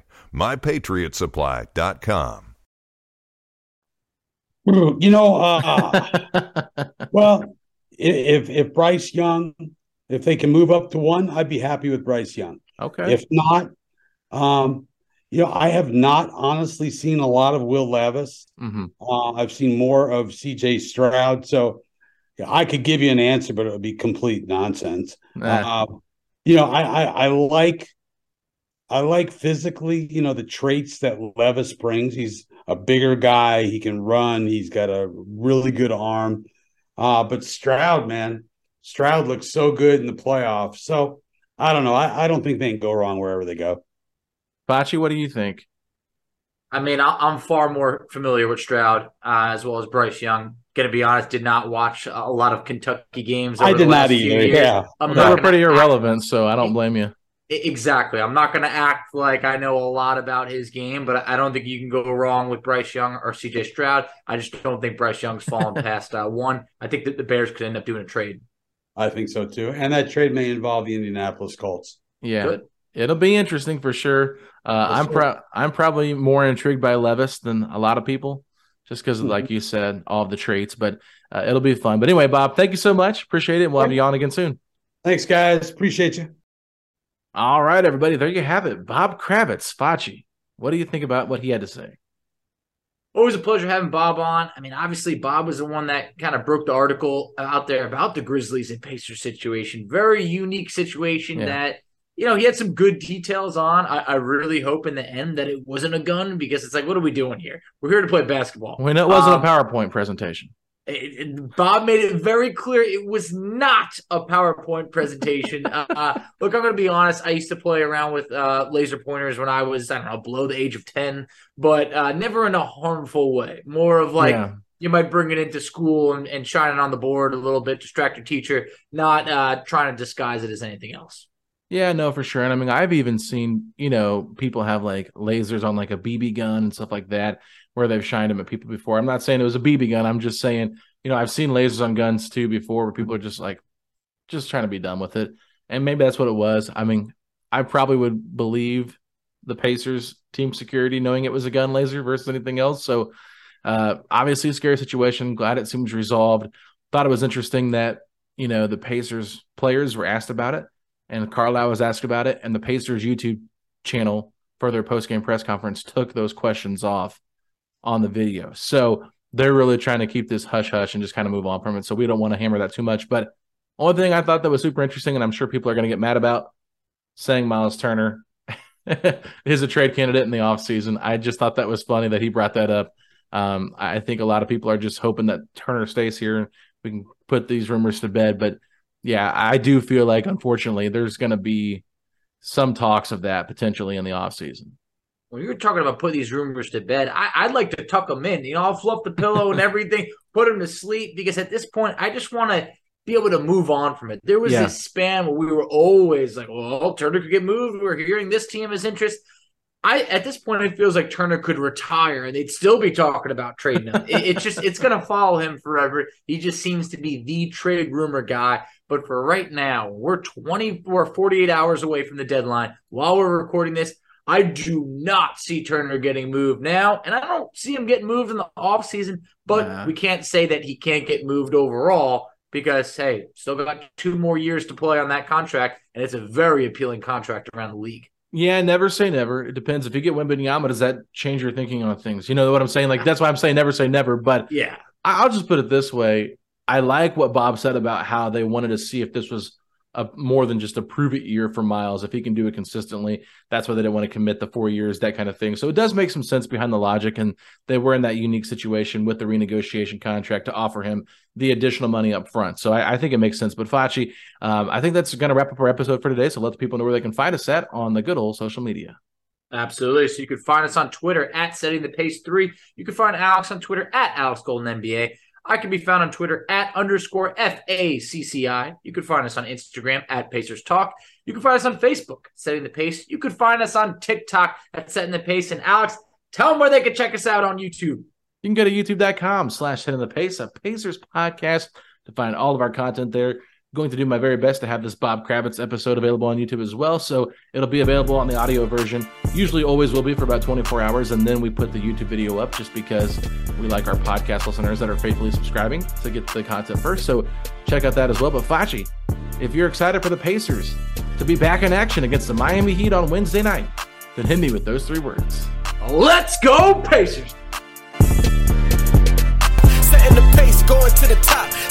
MyPatriotSupply.com. 0.33 2.55
You 4.65 5.09
know, 5.09 5.35
uh, 5.37 6.67
well, 7.11 7.55
if 7.97 8.49
if 8.49 8.73
Bryce 8.73 9.13
Young, 9.13 9.55
if 10.07 10.23
they 10.23 10.35
can 10.35 10.51
move 10.51 10.69
up 10.69 10.91
to 10.91 10.99
one, 10.99 11.31
I'd 11.31 11.49
be 11.49 11.57
happy 11.57 11.89
with 11.89 12.05
Bryce 12.05 12.37
Young. 12.37 12.59
Okay. 12.79 13.13
If 13.13 13.25
not, 13.31 13.71
um, 14.31 14.87
you 15.31 15.39
know, 15.39 15.51
I 15.51 15.69
have 15.69 15.91
not 15.91 16.29
honestly 16.31 16.91
seen 16.91 17.19
a 17.19 17.27
lot 17.27 17.55
of 17.55 17.63
Will 17.63 17.89
Levis. 17.89 18.45
hmm 18.57 18.85
Uh, 19.01 19.33
I've 19.33 19.51
seen 19.51 19.79
more 19.79 20.11
of 20.11 20.33
C.J. 20.33 20.77
Stroud, 20.79 21.47
so 21.47 21.81
yeah, 22.37 22.45
I 22.47 22.65
could 22.65 22.83
give 22.83 23.01
you 23.01 23.09
an 23.09 23.19
answer, 23.19 23.53
but 23.53 23.65
it 23.65 23.71
would 23.71 23.81
be 23.81 23.93
complete 23.93 24.47
nonsense. 24.47 25.17
Nah. 25.35 25.83
Uh, 25.83 25.85
you 26.45 26.55
know, 26.55 26.65
I, 26.65 26.81
I 26.81 27.03
I 27.03 27.27
like 27.27 27.87
I 28.91 28.99
like 28.99 29.31
physically, 29.31 30.05
you 30.11 30.21
know, 30.21 30.33
the 30.33 30.43
traits 30.43 30.99
that 30.99 31.17
Levis 31.37 31.73
brings. 31.73 32.13
He's 32.13 32.45
a 32.67 32.75
bigger 32.75 33.15
guy. 33.15 33.63
He 33.63 33.79
can 33.79 33.99
run. 34.01 34.45
He's 34.47 34.69
got 34.69 34.89
a 34.89 35.07
really 35.09 35.71
good 35.71 35.91
arm. 35.91 36.45
Uh, 36.97 37.23
but 37.23 37.43
Stroud, 37.43 38.07
man, 38.07 38.43
Stroud 38.81 39.27
looks 39.27 39.49
so 39.51 39.71
good 39.71 39.99
in 40.01 40.05
the 40.07 40.13
playoffs. 40.13 40.79
So 40.79 41.21
I 41.57 41.73
don't 41.73 41.83
know. 41.83 41.93
I, 41.93 42.25
I 42.25 42.27
don't 42.27 42.43
think 42.43 42.59
they 42.59 42.71
can 42.71 42.79
go 42.79 42.91
wrong 42.93 43.19
wherever 43.19 43.45
they 43.45 43.55
go. 43.55 43.83
Facci, 44.69 44.99
what 44.99 45.09
do 45.09 45.15
you 45.15 45.29
think? 45.29 45.67
I 46.71 46.79
mean, 46.79 46.99
I- 46.99 47.17
I'm 47.19 47.39
far 47.39 47.69
more 47.69 48.07
familiar 48.11 48.47
with 48.47 48.59
Stroud 48.59 49.07
uh, 49.23 49.51
as 49.53 49.65
well 49.65 49.79
as 49.79 49.85
Bryce 49.87 50.21
Young. 50.21 50.55
Going 50.73 50.87
to 50.87 50.91
be 50.91 51.03
honest, 51.03 51.29
did 51.29 51.43
not 51.43 51.69
watch 51.69 52.07
a 52.07 52.31
lot 52.31 52.53
of 52.53 52.63
Kentucky 52.63 53.23
games. 53.23 53.59
I 53.59 53.71
did 53.71 53.79
the 53.79 53.85
not 53.85 53.91
last 53.91 54.07
few 54.09 54.17
either. 54.19 54.45
years. 54.45 54.57
Yeah. 54.57 54.83
I'm 55.01 55.09
They 55.09 55.15
not 55.15 55.29
were 55.31 55.35
gonna 55.35 55.41
pretty 55.41 55.63
act- 55.65 55.71
irrelevant, 55.73 56.23
so 56.23 56.47
I 56.47 56.55
don't 56.55 56.71
blame 56.71 56.95
you. 56.95 57.13
I- 57.51 57.55
Exactly. 57.55 58.21
I'm 58.21 58.33
not 58.33 58.53
going 58.53 58.63
to 58.63 58.69
act 58.71 59.13
like 59.13 59.43
I 59.43 59.57
know 59.57 59.77
a 59.77 59.89
lot 59.89 60.17
about 60.17 60.49
his 60.49 60.69
game, 60.69 61.05
but 61.05 61.27
I 61.27 61.35
don't 61.35 61.51
think 61.53 61.65
you 61.65 61.79
can 61.79 61.89
go 61.89 62.09
wrong 62.09 62.49
with 62.49 62.63
Bryce 62.63 62.95
Young 62.95 63.15
or 63.15 63.33
CJ 63.33 63.65
Stroud. 63.65 64.07
I 64.25 64.37
just 64.37 64.63
don't 64.63 64.79
think 64.81 64.97
Bryce 64.97 65.21
Young's 65.21 65.43
fallen 65.43 65.75
past 65.83 66.15
uh, 66.15 66.25
one. 66.27 66.65
I 66.79 66.87
think 66.87 67.05
that 67.05 67.17
the 67.17 67.23
Bears 67.23 67.51
could 67.51 67.63
end 67.63 67.75
up 67.77 67.85
doing 67.85 68.01
a 68.03 68.05
trade. 68.05 68.41
I 68.95 69.09
think 69.09 69.29
so 69.29 69.45
too. 69.45 69.69
And 69.75 69.91
that 69.93 70.11
trade 70.11 70.33
may 70.33 70.49
involve 70.51 70.85
the 70.85 70.95
Indianapolis 70.95 71.55
Colts. 71.55 71.99
Yeah. 72.21 72.43
Good. 72.43 72.61
It'll 72.93 73.15
be 73.15 73.35
interesting 73.35 73.79
for 73.79 73.93
sure. 73.93 74.37
Uh, 74.65 74.87
For 74.87 74.93
I'm 74.93 75.05
sure. 75.05 75.13
pro- 75.13 75.39
I'm 75.53 75.71
probably 75.71 76.13
more 76.13 76.45
intrigued 76.45 76.81
by 76.81 76.95
Levis 76.95 77.39
than 77.39 77.63
a 77.63 77.79
lot 77.79 77.97
of 77.97 78.05
people, 78.05 78.43
just 78.87 79.01
because, 79.03 79.21
Mhm. 79.21 79.29
like 79.29 79.49
you 79.49 79.59
said, 79.61 80.03
all 80.07 80.23
of 80.23 80.29
the 80.29 80.35
traits. 80.37 80.75
But 80.75 80.99
uh, 81.31 81.45
it'll 81.47 81.61
be 81.61 81.73
fun. 81.75 81.99
But 82.01 82.09
anyway, 82.09 82.27
Bob, 82.27 82.55
thank 82.57 82.71
you 82.71 82.77
so 82.77 82.93
much. 82.93 83.23
Appreciate 83.23 83.61
it. 83.61 83.71
We'll 83.71 83.81
have 83.81 83.91
you 83.93 84.01
on 84.01 84.13
again 84.13 84.31
soon. 84.31 84.59
Thanks, 85.05 85.25
guys. 85.25 85.69
Appreciate 85.71 86.17
you. 86.17 86.35
All 87.33 87.63
right, 87.63 87.83
everybody. 87.83 88.17
There 88.17 88.27
you 88.27 88.43
have 88.43 88.65
it. 88.65 88.85
Bob 88.85 89.19
Kravitz, 89.21 89.73
Facci. 89.75 90.25
What 90.57 90.71
do 90.71 90.77
you 90.77 90.85
think 90.85 91.03
about 91.03 91.29
what 91.29 91.41
he 91.41 91.49
had 91.49 91.61
to 91.61 91.67
say? 91.67 91.97
Always 93.13 93.35
a 93.35 93.39
pleasure 93.39 93.67
having 93.67 93.89
Bob 93.89 94.19
on. 94.19 94.49
I 94.55 94.59
mean, 94.61 94.73
obviously, 94.73 95.15
Bob 95.15 95.45
was 95.47 95.57
the 95.57 95.65
one 95.65 95.87
that 95.87 96.17
kind 96.17 96.35
of 96.35 96.45
broke 96.45 96.65
the 96.65 96.73
article 96.73 97.33
out 97.37 97.67
there 97.67 97.85
about 97.85 98.15
the 98.15 98.21
Grizzlies 98.21 98.71
and 98.71 98.81
Pacers 98.81 99.21
situation. 99.21 99.87
Very 99.89 100.23
unique 100.25 100.69
situation 100.69 101.39
Yeah. 101.39 101.45
that, 101.45 101.75
you 102.15 102.25
know, 102.25 102.35
he 102.35 102.45
had 102.45 102.55
some 102.55 102.73
good 102.73 102.99
details 102.99 103.57
on. 103.57 103.85
I, 103.85 103.99
I 103.99 104.15
really 104.15 104.61
hope 104.61 104.85
in 104.85 104.95
the 104.95 105.05
end 105.05 105.37
that 105.37 105.47
it 105.49 105.65
wasn't 105.65 105.95
a 105.95 105.99
gun 105.99 106.37
because 106.37 106.63
it's 106.63 106.73
like, 106.73 106.87
what 106.87 106.95
are 106.95 107.01
we 107.01 107.11
doing 107.11 107.39
here? 107.39 107.61
We're 107.81 107.89
here 107.91 108.01
to 108.01 108.07
play 108.07 108.21
basketball. 108.23 108.77
Know 108.79 108.87
it 108.89 109.07
wasn't 109.07 109.35
Um, 109.35 109.41
a 109.41 109.45
PowerPoint 109.45 109.91
presentation. 109.91 110.49
It- 110.91 111.27
it- 111.27 111.55
Bob 111.55 111.85
made 111.85 111.99
it 111.99 112.21
very 112.21 112.53
clear 112.53 112.81
it 112.81 113.05
was 113.05 113.33
not 113.33 113.97
a 114.09 114.21
PowerPoint 114.25 114.91
presentation. 114.91 115.65
uh, 115.65 116.19
look, 116.39 116.53
I'm 116.53 116.61
going 116.61 116.73
to 116.73 116.77
be 116.81 116.87
honest. 116.87 117.25
I 117.25 117.31
used 117.31 117.49
to 117.49 117.55
play 117.55 117.81
around 117.81 118.13
with 118.13 118.31
uh, 118.31 118.69
laser 118.71 118.97
pointers 118.97 119.37
when 119.37 119.49
I 119.49 119.63
was, 119.63 119.89
I 119.91 119.97
don't 119.97 120.05
know, 120.05 120.17
below 120.17 120.47
the 120.47 120.59
age 120.59 120.75
of 120.75 120.85
10, 120.85 121.27
but 121.57 121.93
uh, 121.93 122.11
never 122.11 122.45
in 122.45 122.55
a 122.55 122.65
harmful 122.65 123.33
way. 123.33 123.61
More 123.65 123.99
of 123.99 124.13
like, 124.13 124.33
yeah. 124.33 124.53
you 124.79 124.89
might 124.89 125.11
bring 125.11 125.31
it 125.31 125.37
into 125.37 125.59
school 125.59 126.13
and, 126.13 126.27
and 126.27 126.45
shine 126.45 126.73
it 126.73 126.79
on 126.79 126.91
the 126.91 126.97
board 126.97 127.33
a 127.33 127.37
little 127.37 127.61
bit, 127.61 127.79
distract 127.79 128.17
your 128.17 128.25
teacher, 128.25 128.67
not 128.91 129.29
uh, 129.29 129.63
trying 129.65 129.93
to 129.93 129.97
disguise 129.97 130.43
it 130.43 130.49
as 130.49 130.63
anything 130.63 130.93
else. 130.93 131.27
Yeah, 131.71 131.93
no, 131.93 132.11
for 132.11 132.21
sure. 132.21 132.43
And 132.43 132.51
I 132.51 132.57
mean, 132.57 132.67
I've 132.67 132.91
even 132.91 133.17
seen, 133.17 133.73
you 133.77 133.89
know, 133.89 134.23
people 134.37 134.61
have 134.61 134.83
like 134.83 135.09
lasers 135.13 135.63
on 135.63 135.77
like 135.77 135.89
a 135.89 135.97
BB 135.97 136.35
gun 136.35 136.63
and 136.63 136.73
stuff 136.73 136.91
like 136.91 137.07
that, 137.11 137.39
where 137.73 137.87
they've 137.87 138.05
shined 138.05 138.31
them 138.31 138.39
at 138.39 138.47
people 138.47 138.69
before. 138.69 138.97
I'm 138.97 139.05
not 139.05 139.23
saying 139.23 139.41
it 139.41 139.45
was 139.45 139.55
a 139.55 139.59
BB 139.59 139.89
gun. 139.89 140.05
I'm 140.05 140.19
just 140.19 140.39
saying, 140.39 140.77
you 141.03 141.09
know, 141.09 141.17
I've 141.17 141.31
seen 141.31 141.51
lasers 141.51 141.81
on 141.81 141.93
guns 141.93 142.29
too 142.29 142.47
before 142.47 142.85
where 142.85 142.93
people 142.93 143.13
are 143.13 143.19
just 143.19 143.39
like, 143.39 143.61
just 144.27 144.49
trying 144.49 144.63
to 144.63 144.69
be 144.69 144.79
done 144.79 144.99
with 144.99 145.15
it. 145.15 145.31
And 145.69 145.85
maybe 145.85 146.03
that's 146.03 146.19
what 146.19 146.27
it 146.27 146.33
was. 146.33 146.69
I 146.73 146.83
mean, 146.83 147.13
I 147.51 147.63
probably 147.63 147.97
would 147.97 148.35
believe 148.35 148.97
the 149.45 149.55
Pacers 149.55 150.15
team 150.33 150.53
security 150.53 150.99
knowing 150.99 151.25
it 151.25 151.31
was 151.31 151.45
a 151.45 151.51
gun 151.51 151.73
laser 151.73 152.03
versus 152.03 152.27
anything 152.27 152.59
else. 152.59 152.83
So, 152.83 153.13
uh, 153.63 153.95
obviously 154.09 154.49
a 154.49 154.53
scary 154.53 154.77
situation. 154.77 155.35
Glad 155.35 155.57
it 155.57 155.67
seems 155.67 155.93
resolved. 155.93 156.47
Thought 156.91 157.05
it 157.05 157.09
was 157.09 157.23
interesting 157.23 157.71
that, 157.71 157.99
you 158.37 158.47
know, 158.47 158.67
the 158.67 158.77
Pacers 158.77 159.43
players 159.55 159.95
were 159.95 160.05
asked 160.05 160.29
about 160.29 160.55
it 160.55 160.65
and 161.11 161.29
Carlisle 161.29 161.69
was 161.69 161.81
asked 161.81 162.05
about 162.05 162.25
it, 162.25 162.39
and 162.41 162.55
the 162.55 162.59
Pacers 162.59 163.03
YouTube 163.03 163.41
channel 163.83 164.33
for 164.59 164.71
their 164.71 164.81
post 164.81 165.09
game 165.09 165.21
press 165.21 165.43
conference 165.43 165.83
took 165.83 166.13
those 166.13 166.33
questions 166.33 166.83
off 166.83 167.19
on 167.83 168.01
the 168.01 168.07
video. 168.07 168.53
So 168.53 169.05
they're 169.33 169.53
really 169.53 169.77
trying 169.77 169.99
to 169.99 170.07
keep 170.07 170.27
this 170.27 170.43
hush 170.43 170.71
hush 170.71 170.93
and 170.93 171.01
just 171.01 171.15
kind 171.15 171.25
of 171.25 171.31
move 171.31 171.45
on 171.45 171.61
from 171.61 171.77
it. 171.77 171.85
So 171.85 171.95
we 171.95 172.07
don't 172.07 172.19
want 172.19 172.33
to 172.33 172.39
hammer 172.39 172.59
that 172.59 172.73
too 172.73 172.83
much. 172.83 173.09
But 173.09 173.29
only 173.79 174.01
thing 174.01 174.13
I 174.13 174.21
thought 174.21 174.43
that 174.43 174.49
was 174.49 174.61
super 174.61 174.83
interesting, 174.83 175.15
and 175.15 175.23
I'm 175.23 175.31
sure 175.31 175.47
people 175.47 175.71
are 175.71 175.75
going 175.75 175.83
to 175.83 175.89
get 175.89 175.99
mad 175.99 176.17
about 176.17 176.51
saying 177.15 177.47
Myles 177.47 177.77
Turner 177.77 178.23
is 179.45 179.61
a 179.61 179.67
trade 179.67 179.95
candidate 179.95 180.23
in 180.23 180.31
the 180.31 180.39
offseason. 180.39 180.99
I 181.01 181.17
just 181.17 181.39
thought 181.39 181.55
that 181.55 181.67
was 181.67 181.83
funny 181.83 182.09
that 182.09 182.21
he 182.21 182.29
brought 182.29 182.55
that 182.55 182.69
up. 182.69 182.93
Um, 183.31 183.75
I 183.77 183.99
think 183.99 184.21
a 184.21 184.25
lot 184.25 184.43
of 184.43 184.49
people 184.49 184.69
are 184.69 184.77
just 184.77 184.99
hoping 184.99 185.27
that 185.27 185.41
Turner 185.55 185.85
stays 185.85 186.17
here 186.17 186.37
and 186.37 186.47
we 186.83 186.89
can 186.89 187.05
put 187.27 187.47
these 187.47 187.69
rumors 187.69 188.01
to 188.01 188.09
bed. 188.09 188.39
But 188.39 188.57
yeah, 189.03 189.31
I 189.33 189.57
do 189.57 189.81
feel 189.81 190.05
like 190.05 190.25
unfortunately 190.25 190.89
there's 190.89 191.17
going 191.17 191.31
to 191.31 191.37
be 191.37 191.83
some 192.41 192.73
talks 192.73 193.11
of 193.11 193.21
that 193.21 193.47
potentially 193.47 193.97
in 193.97 194.03
the 194.03 194.11
offseason. 194.11 194.71
When 195.31 195.41
you're 195.41 195.53
talking 195.55 195.81
about 195.81 195.97
putting 195.99 196.19
these 196.19 196.33
rumors 196.33 196.71
to 196.71 196.81
bed, 196.81 197.07
I, 197.07 197.29
I'd 197.33 197.53
like 197.53 197.71
to 197.71 197.85
tuck 197.85 198.07
them 198.07 198.25
in. 198.25 198.43
You 198.43 198.55
know, 198.55 198.63
I'll 198.63 198.75
fluff 198.75 198.99
the 199.05 199.11
pillow 199.11 199.51
and 199.51 199.61
everything, 199.69 200.07
put 200.33 200.49
them 200.49 200.59
to 200.59 200.67
sleep 200.67 201.15
because 201.15 201.37
at 201.37 201.49
this 201.49 201.65
point, 201.65 201.95
I 201.97 202.09
just 202.09 202.33
want 202.33 202.51
to 202.51 202.67
be 203.05 203.13
able 203.13 203.29
to 203.29 203.39
move 203.39 203.71
on 203.71 203.95
from 203.95 204.11
it. 204.11 204.19
There 204.25 204.41
was 204.41 204.51
Yeah. 204.51 204.63
this 204.63 204.83
span 204.83 205.25
where 205.25 205.35
we 205.35 205.45
were 205.45 205.63
always 205.65 206.35
like, 206.35 206.49
"Well, 206.49 206.93
Turner 206.95 207.21
could 207.21 207.31
get 207.31 207.43
moved." 207.43 207.81
We're 207.81 207.95
hearing 207.95 208.29
this 208.29 208.47
team 208.47 208.71
has 208.71 208.83
interest. 208.83 209.19
I 209.85 210.01
at 210.01 210.25
this 210.25 210.37
point, 210.37 210.63
it 210.63 210.75
feels 210.77 210.97
like 210.97 211.09
Turner 211.09 211.37
could 211.37 211.57
retire 211.57 212.25
and 212.25 212.35
they'd 212.35 212.51
still 212.51 212.79
be 212.81 212.91
talking 212.91 213.31
about 213.31 213.57
trading 213.57 213.87
him. 213.87 214.03
it, 214.09 214.25
it's 214.25 214.43
just 214.43 214.61
it's 214.63 214.79
going 214.79 214.99
to 214.99 215.05
follow 215.05 215.39
him 215.39 215.59
forever. 215.59 216.07
He 216.27 216.39
just 216.39 216.61
seems 216.61 216.89
to 216.89 216.97
be 216.97 217.23
the 217.23 217.49
trade 217.51 217.89
rumor 217.93 218.21
guy. 218.21 218.63
But 218.89 219.07
for 219.07 219.23
right 219.25 219.49
now, 219.49 219.89
we're 219.89 220.21
24, 220.21 221.15
48 221.15 221.49
hours 221.49 221.83
away 221.83 222.03
from 222.03 222.17
the 222.17 222.25
deadline. 222.25 222.75
While 222.89 223.15
we're 223.17 223.41
recording 223.41 223.73
this, 223.73 223.95
I 224.27 224.43
do 224.43 224.85
not 224.87 225.39
see 225.39 225.63
Turner 225.63 225.97
getting 225.97 226.29
moved 226.31 226.61
now, 226.61 227.01
and 227.03 227.13
I 227.15 227.21
don't 227.21 227.55
see 227.57 227.75
him 227.75 227.85
getting 227.85 228.05
moved 228.07 228.29
in 228.31 228.37
the 228.37 228.47
offseason, 228.57 229.21
but 229.45 229.67
Nah. 229.67 229.85
we 229.85 229.93
can't 229.93 230.25
say 230.25 230.45
that 230.47 230.63
he 230.63 230.75
can't 230.75 231.07
get 231.07 231.25
moved 231.25 231.55
overall 231.55 232.27
because, 232.51 232.95
hey, 232.95 233.25
still 233.35 233.55
got 233.55 233.83
two 233.97 234.17
more 234.17 234.37
years 234.37 234.65
to 234.67 234.73
play 234.73 234.99
on 234.99 235.09
that 235.09 235.27
contract, 235.27 235.79
and 235.95 236.03
it's 236.03 236.13
a 236.13 236.19
very 236.27 236.65
appealing 236.65 237.01
contract 237.01 237.49
around 237.53 237.71
the 237.71 237.77
league. 237.77 238.07
Yeah, 238.33 238.61
never 238.61 238.89
say 238.89 239.09
never. 239.09 239.45
It 239.47 239.53
depends. 239.53 239.85
If 239.85 239.95
you 239.95 240.01
get 240.01 240.13
Wembanyama, 240.13 240.67
does 240.69 240.79
that 240.79 240.99
change 241.11 241.41
your 241.41 241.51
thinking 241.51 241.83
on 241.83 241.97
things? 241.99 242.29
You 242.29 242.35
know 242.35 242.51
what 242.51 242.61
I'm 242.61 242.67
saying? 242.69 242.87
Like 242.87 243.03
that's 243.03 243.19
why 243.19 243.27
I'm 243.27 243.35
saying 243.35 243.55
never 243.55 243.71
say 243.73 243.87
never. 243.89 244.15
But 244.15 244.51
Yeah. 244.51 244.77
I'll 245.03 245.29
just 245.29 245.47
put 245.47 245.59
it 245.59 245.69
this 245.69 245.91
way: 245.91 246.37
I 246.67 246.79
like 246.79 247.17
what 247.17 247.33
Bob 247.33 247.59
said 247.59 247.75
about 247.75 248.05
how 248.05 248.29
they 248.29 248.43
wanted 248.43 248.69
to 248.69 248.77
see 248.77 249.01
if 249.01 249.11
this 249.11 249.29
was 249.29 249.57
a 249.93 250.07
more 250.15 250.45
than 250.45 250.59
just 250.59 250.77
a 250.77 250.81
prove 250.81 251.13
it 251.13 251.23
year 251.23 251.49
for 251.49 251.61
Myles. 251.61 252.03
If 252.03 252.13
he 252.13 252.21
can 252.21 252.33
do 252.33 252.47
it 252.47 252.53
consistently, 252.53 253.25
that's 253.49 253.67
why 253.67 253.75
they 253.75 253.81
didn't 253.81 253.93
want 253.93 254.05
to 254.05 254.13
commit 254.13 254.39
the 254.39 254.47
four 254.47 254.69
years, 254.69 254.99
that 254.99 255.17
kind 255.17 255.27
of 255.27 255.37
thing. 255.37 255.55
So 255.55 255.67
it 255.67 255.75
does 255.75 255.93
make 255.93 256.11
some 256.11 256.23
sense 256.23 256.47
behind 256.47 256.71
the 256.71 256.77
logic, 256.77 257.17
and 257.17 257.35
they 257.67 257.77
were 257.77 257.93
in 257.93 258.03
that 258.03 258.15
unique 258.15 258.45
situation 258.45 259.03
with 259.05 259.19
the 259.19 259.25
renegotiation 259.25 259.99
contract 259.99 260.45
to 260.45 260.53
offer 260.53 260.81
him 260.81 261.05
the 261.35 261.51
additional 261.51 261.89
money 261.89 262.13
up 262.13 262.29
front. 262.29 262.59
So 262.59 262.71
I, 262.71 262.93
I 262.93 262.97
think 262.97 263.13
it 263.13 263.17
makes 263.17 263.37
sense. 263.37 263.53
But 263.53 263.67
Facci, 263.67 264.13
um, 264.41 264.69
I 264.69 264.79
think 264.79 264.93
that's 264.93 265.13
going 265.15 265.29
to 265.29 265.35
wrap 265.35 265.51
up 265.51 265.59
our 265.59 265.67
episode 265.67 266.01
for 266.01 266.09
today. 266.09 266.29
So 266.29 266.41
let 266.41 266.53
the 266.53 266.57
people 266.57 266.77
know 266.77 266.85
where 266.85 266.93
they 266.93 267.01
can 267.01 267.13
find 267.13 267.35
us 267.35 267.49
at 267.49 267.67
on 267.73 267.93
the 267.93 268.01
good 268.01 268.17
old 268.17 268.37
social 268.37 268.63
media. 268.63 268.97
Absolutely. 269.53 270.07
So 270.07 270.21
you 270.21 270.27
can 270.27 270.37
find 270.37 270.63
us 270.63 270.77
on 270.77 270.91
Twitter 270.91 271.29
at 271.35 271.57
setting 271.57 271.81
the 271.81 271.89
pace 271.89 272.21
three. 272.21 272.53
You 272.77 272.85
can 272.85 272.93
find 272.93 273.15
Alex 273.15 273.51
on 273.51 273.59
Twitter 273.59 273.89
at 273.93 274.13
Alex 274.15 274.41
Golden 274.43 274.81
NBA. 274.81 275.11
I 275.45 275.57
can 275.57 275.69
be 275.69 275.79
found 275.79 276.03
on 276.03 276.11
Twitter 276.11 276.45
at 276.49 276.75
underscore 276.75 277.33
FACCI. 277.35 278.75
You 278.83 278.93
can 278.93 279.03
find 279.03 279.25
us 279.25 279.37
on 279.37 279.45
Instagram 279.45 280.03
at 280.07 280.29
Pacers 280.29 280.63
Talk. 280.63 280.93
You 281.25 281.33
can 281.33 281.41
find 281.41 281.55
us 281.55 281.65
on 281.65 281.79
Facebook, 281.79 282.25
Setting 282.35 282.63
the 282.63 282.69
Pace. 282.69 283.07
You 283.07 283.17
can 283.17 283.31
find 283.31 283.61
us 283.61 283.75
on 283.75 283.99
TikTok 283.99 284.57
at 284.73 284.91
Setting 284.91 285.11
the 285.11 285.19
Pace. 285.19 285.51
And 285.51 285.61
Alex, 285.61 285.97
tell 286.31 286.51
them 286.51 286.59
where 286.59 286.69
they 286.69 286.81
can 286.81 286.93
check 286.93 287.15
us 287.15 287.25
out 287.25 287.43
on 287.43 287.57
YouTube. 287.57 288.03
You 288.43 288.49
can 288.49 288.53
go 288.53 288.63
to 288.63 288.71
youtube.com 288.71 289.49
slash 289.49 289.83
Setting 289.83 289.99
the 289.99 290.07
Pace, 290.07 290.39
a 290.39 290.47
Pacers 290.47 290.99
podcast 291.13 291.69
to 292.05 292.11
find 292.11 292.35
all 292.35 292.55
of 292.55 292.61
our 292.61 292.71
content 292.71 293.11
there 293.11 293.41
going 293.73 293.89
to 293.89 293.95
do 293.95 294.05
my 294.05 294.17
very 294.17 294.35
best 294.35 294.59
to 294.59 294.67
have 294.67 294.83
this 294.83 294.95
Bob 294.95 295.25
Kravitz 295.25 295.57
episode 295.57 295.97
available 295.97 296.27
on 296.27 296.35
YouTube 296.35 296.61
as 296.61 296.75
well. 296.75 296.99
So 296.99 297.31
it'll 297.53 297.69
be 297.69 297.79
available 297.79 298.17
on 298.17 298.27
the 298.27 298.35
audio 298.35 298.65
version. 298.65 299.07
Usually 299.33 299.63
always 299.63 299.93
will 299.93 300.03
be 300.03 300.13
for 300.13 300.25
about 300.25 300.41
24 300.41 300.81
hours. 300.81 301.11
And 301.11 301.25
then 301.25 301.39
we 301.39 301.49
put 301.49 301.71
the 301.71 301.79
YouTube 301.79 302.07
video 302.07 302.37
up 302.37 302.53
just 302.53 302.73
because 302.73 303.17
we 303.61 303.69
like 303.69 303.87
our 303.87 303.95
podcast 303.95 304.45
listeners 304.45 304.77
that 304.79 304.89
are 304.89 304.97
faithfully 304.97 305.31
subscribing 305.31 305.83
to 306.03 306.09
get 306.09 306.27
the 306.27 306.43
content 306.43 306.81
first. 306.81 307.05
So 307.05 307.25
check 307.65 307.85
out 307.85 307.95
that 307.95 308.09
as 308.09 308.19
well. 308.19 308.29
But 308.29 308.43
Facci, 308.43 308.89
if 309.39 309.55
you're 309.55 309.69
excited 309.69 310.03
for 310.03 310.09
the 310.09 310.17
Pacers 310.17 310.75
to 311.17 311.23
be 311.23 311.37
back 311.37 311.63
in 311.63 311.71
action 311.71 312.03
against 312.03 312.27
the 312.27 312.33
Miami 312.33 312.73
Heat 312.73 312.91
on 312.91 313.09
Wednesday 313.09 313.41
night, 313.41 313.69
then 314.17 314.25
hit 314.25 314.39
me 314.39 314.51
with 314.51 314.65
those 314.65 314.85
three 314.85 314.99
words. 314.99 315.47
Let's 315.89 316.37
go, 316.39 316.81
Pacers! 316.81 317.33
Setting 319.81 320.15
the 320.15 320.33
pace, 320.35 320.61
going 320.63 320.91
to 320.93 321.07
the 321.07 321.17
top 321.21 321.70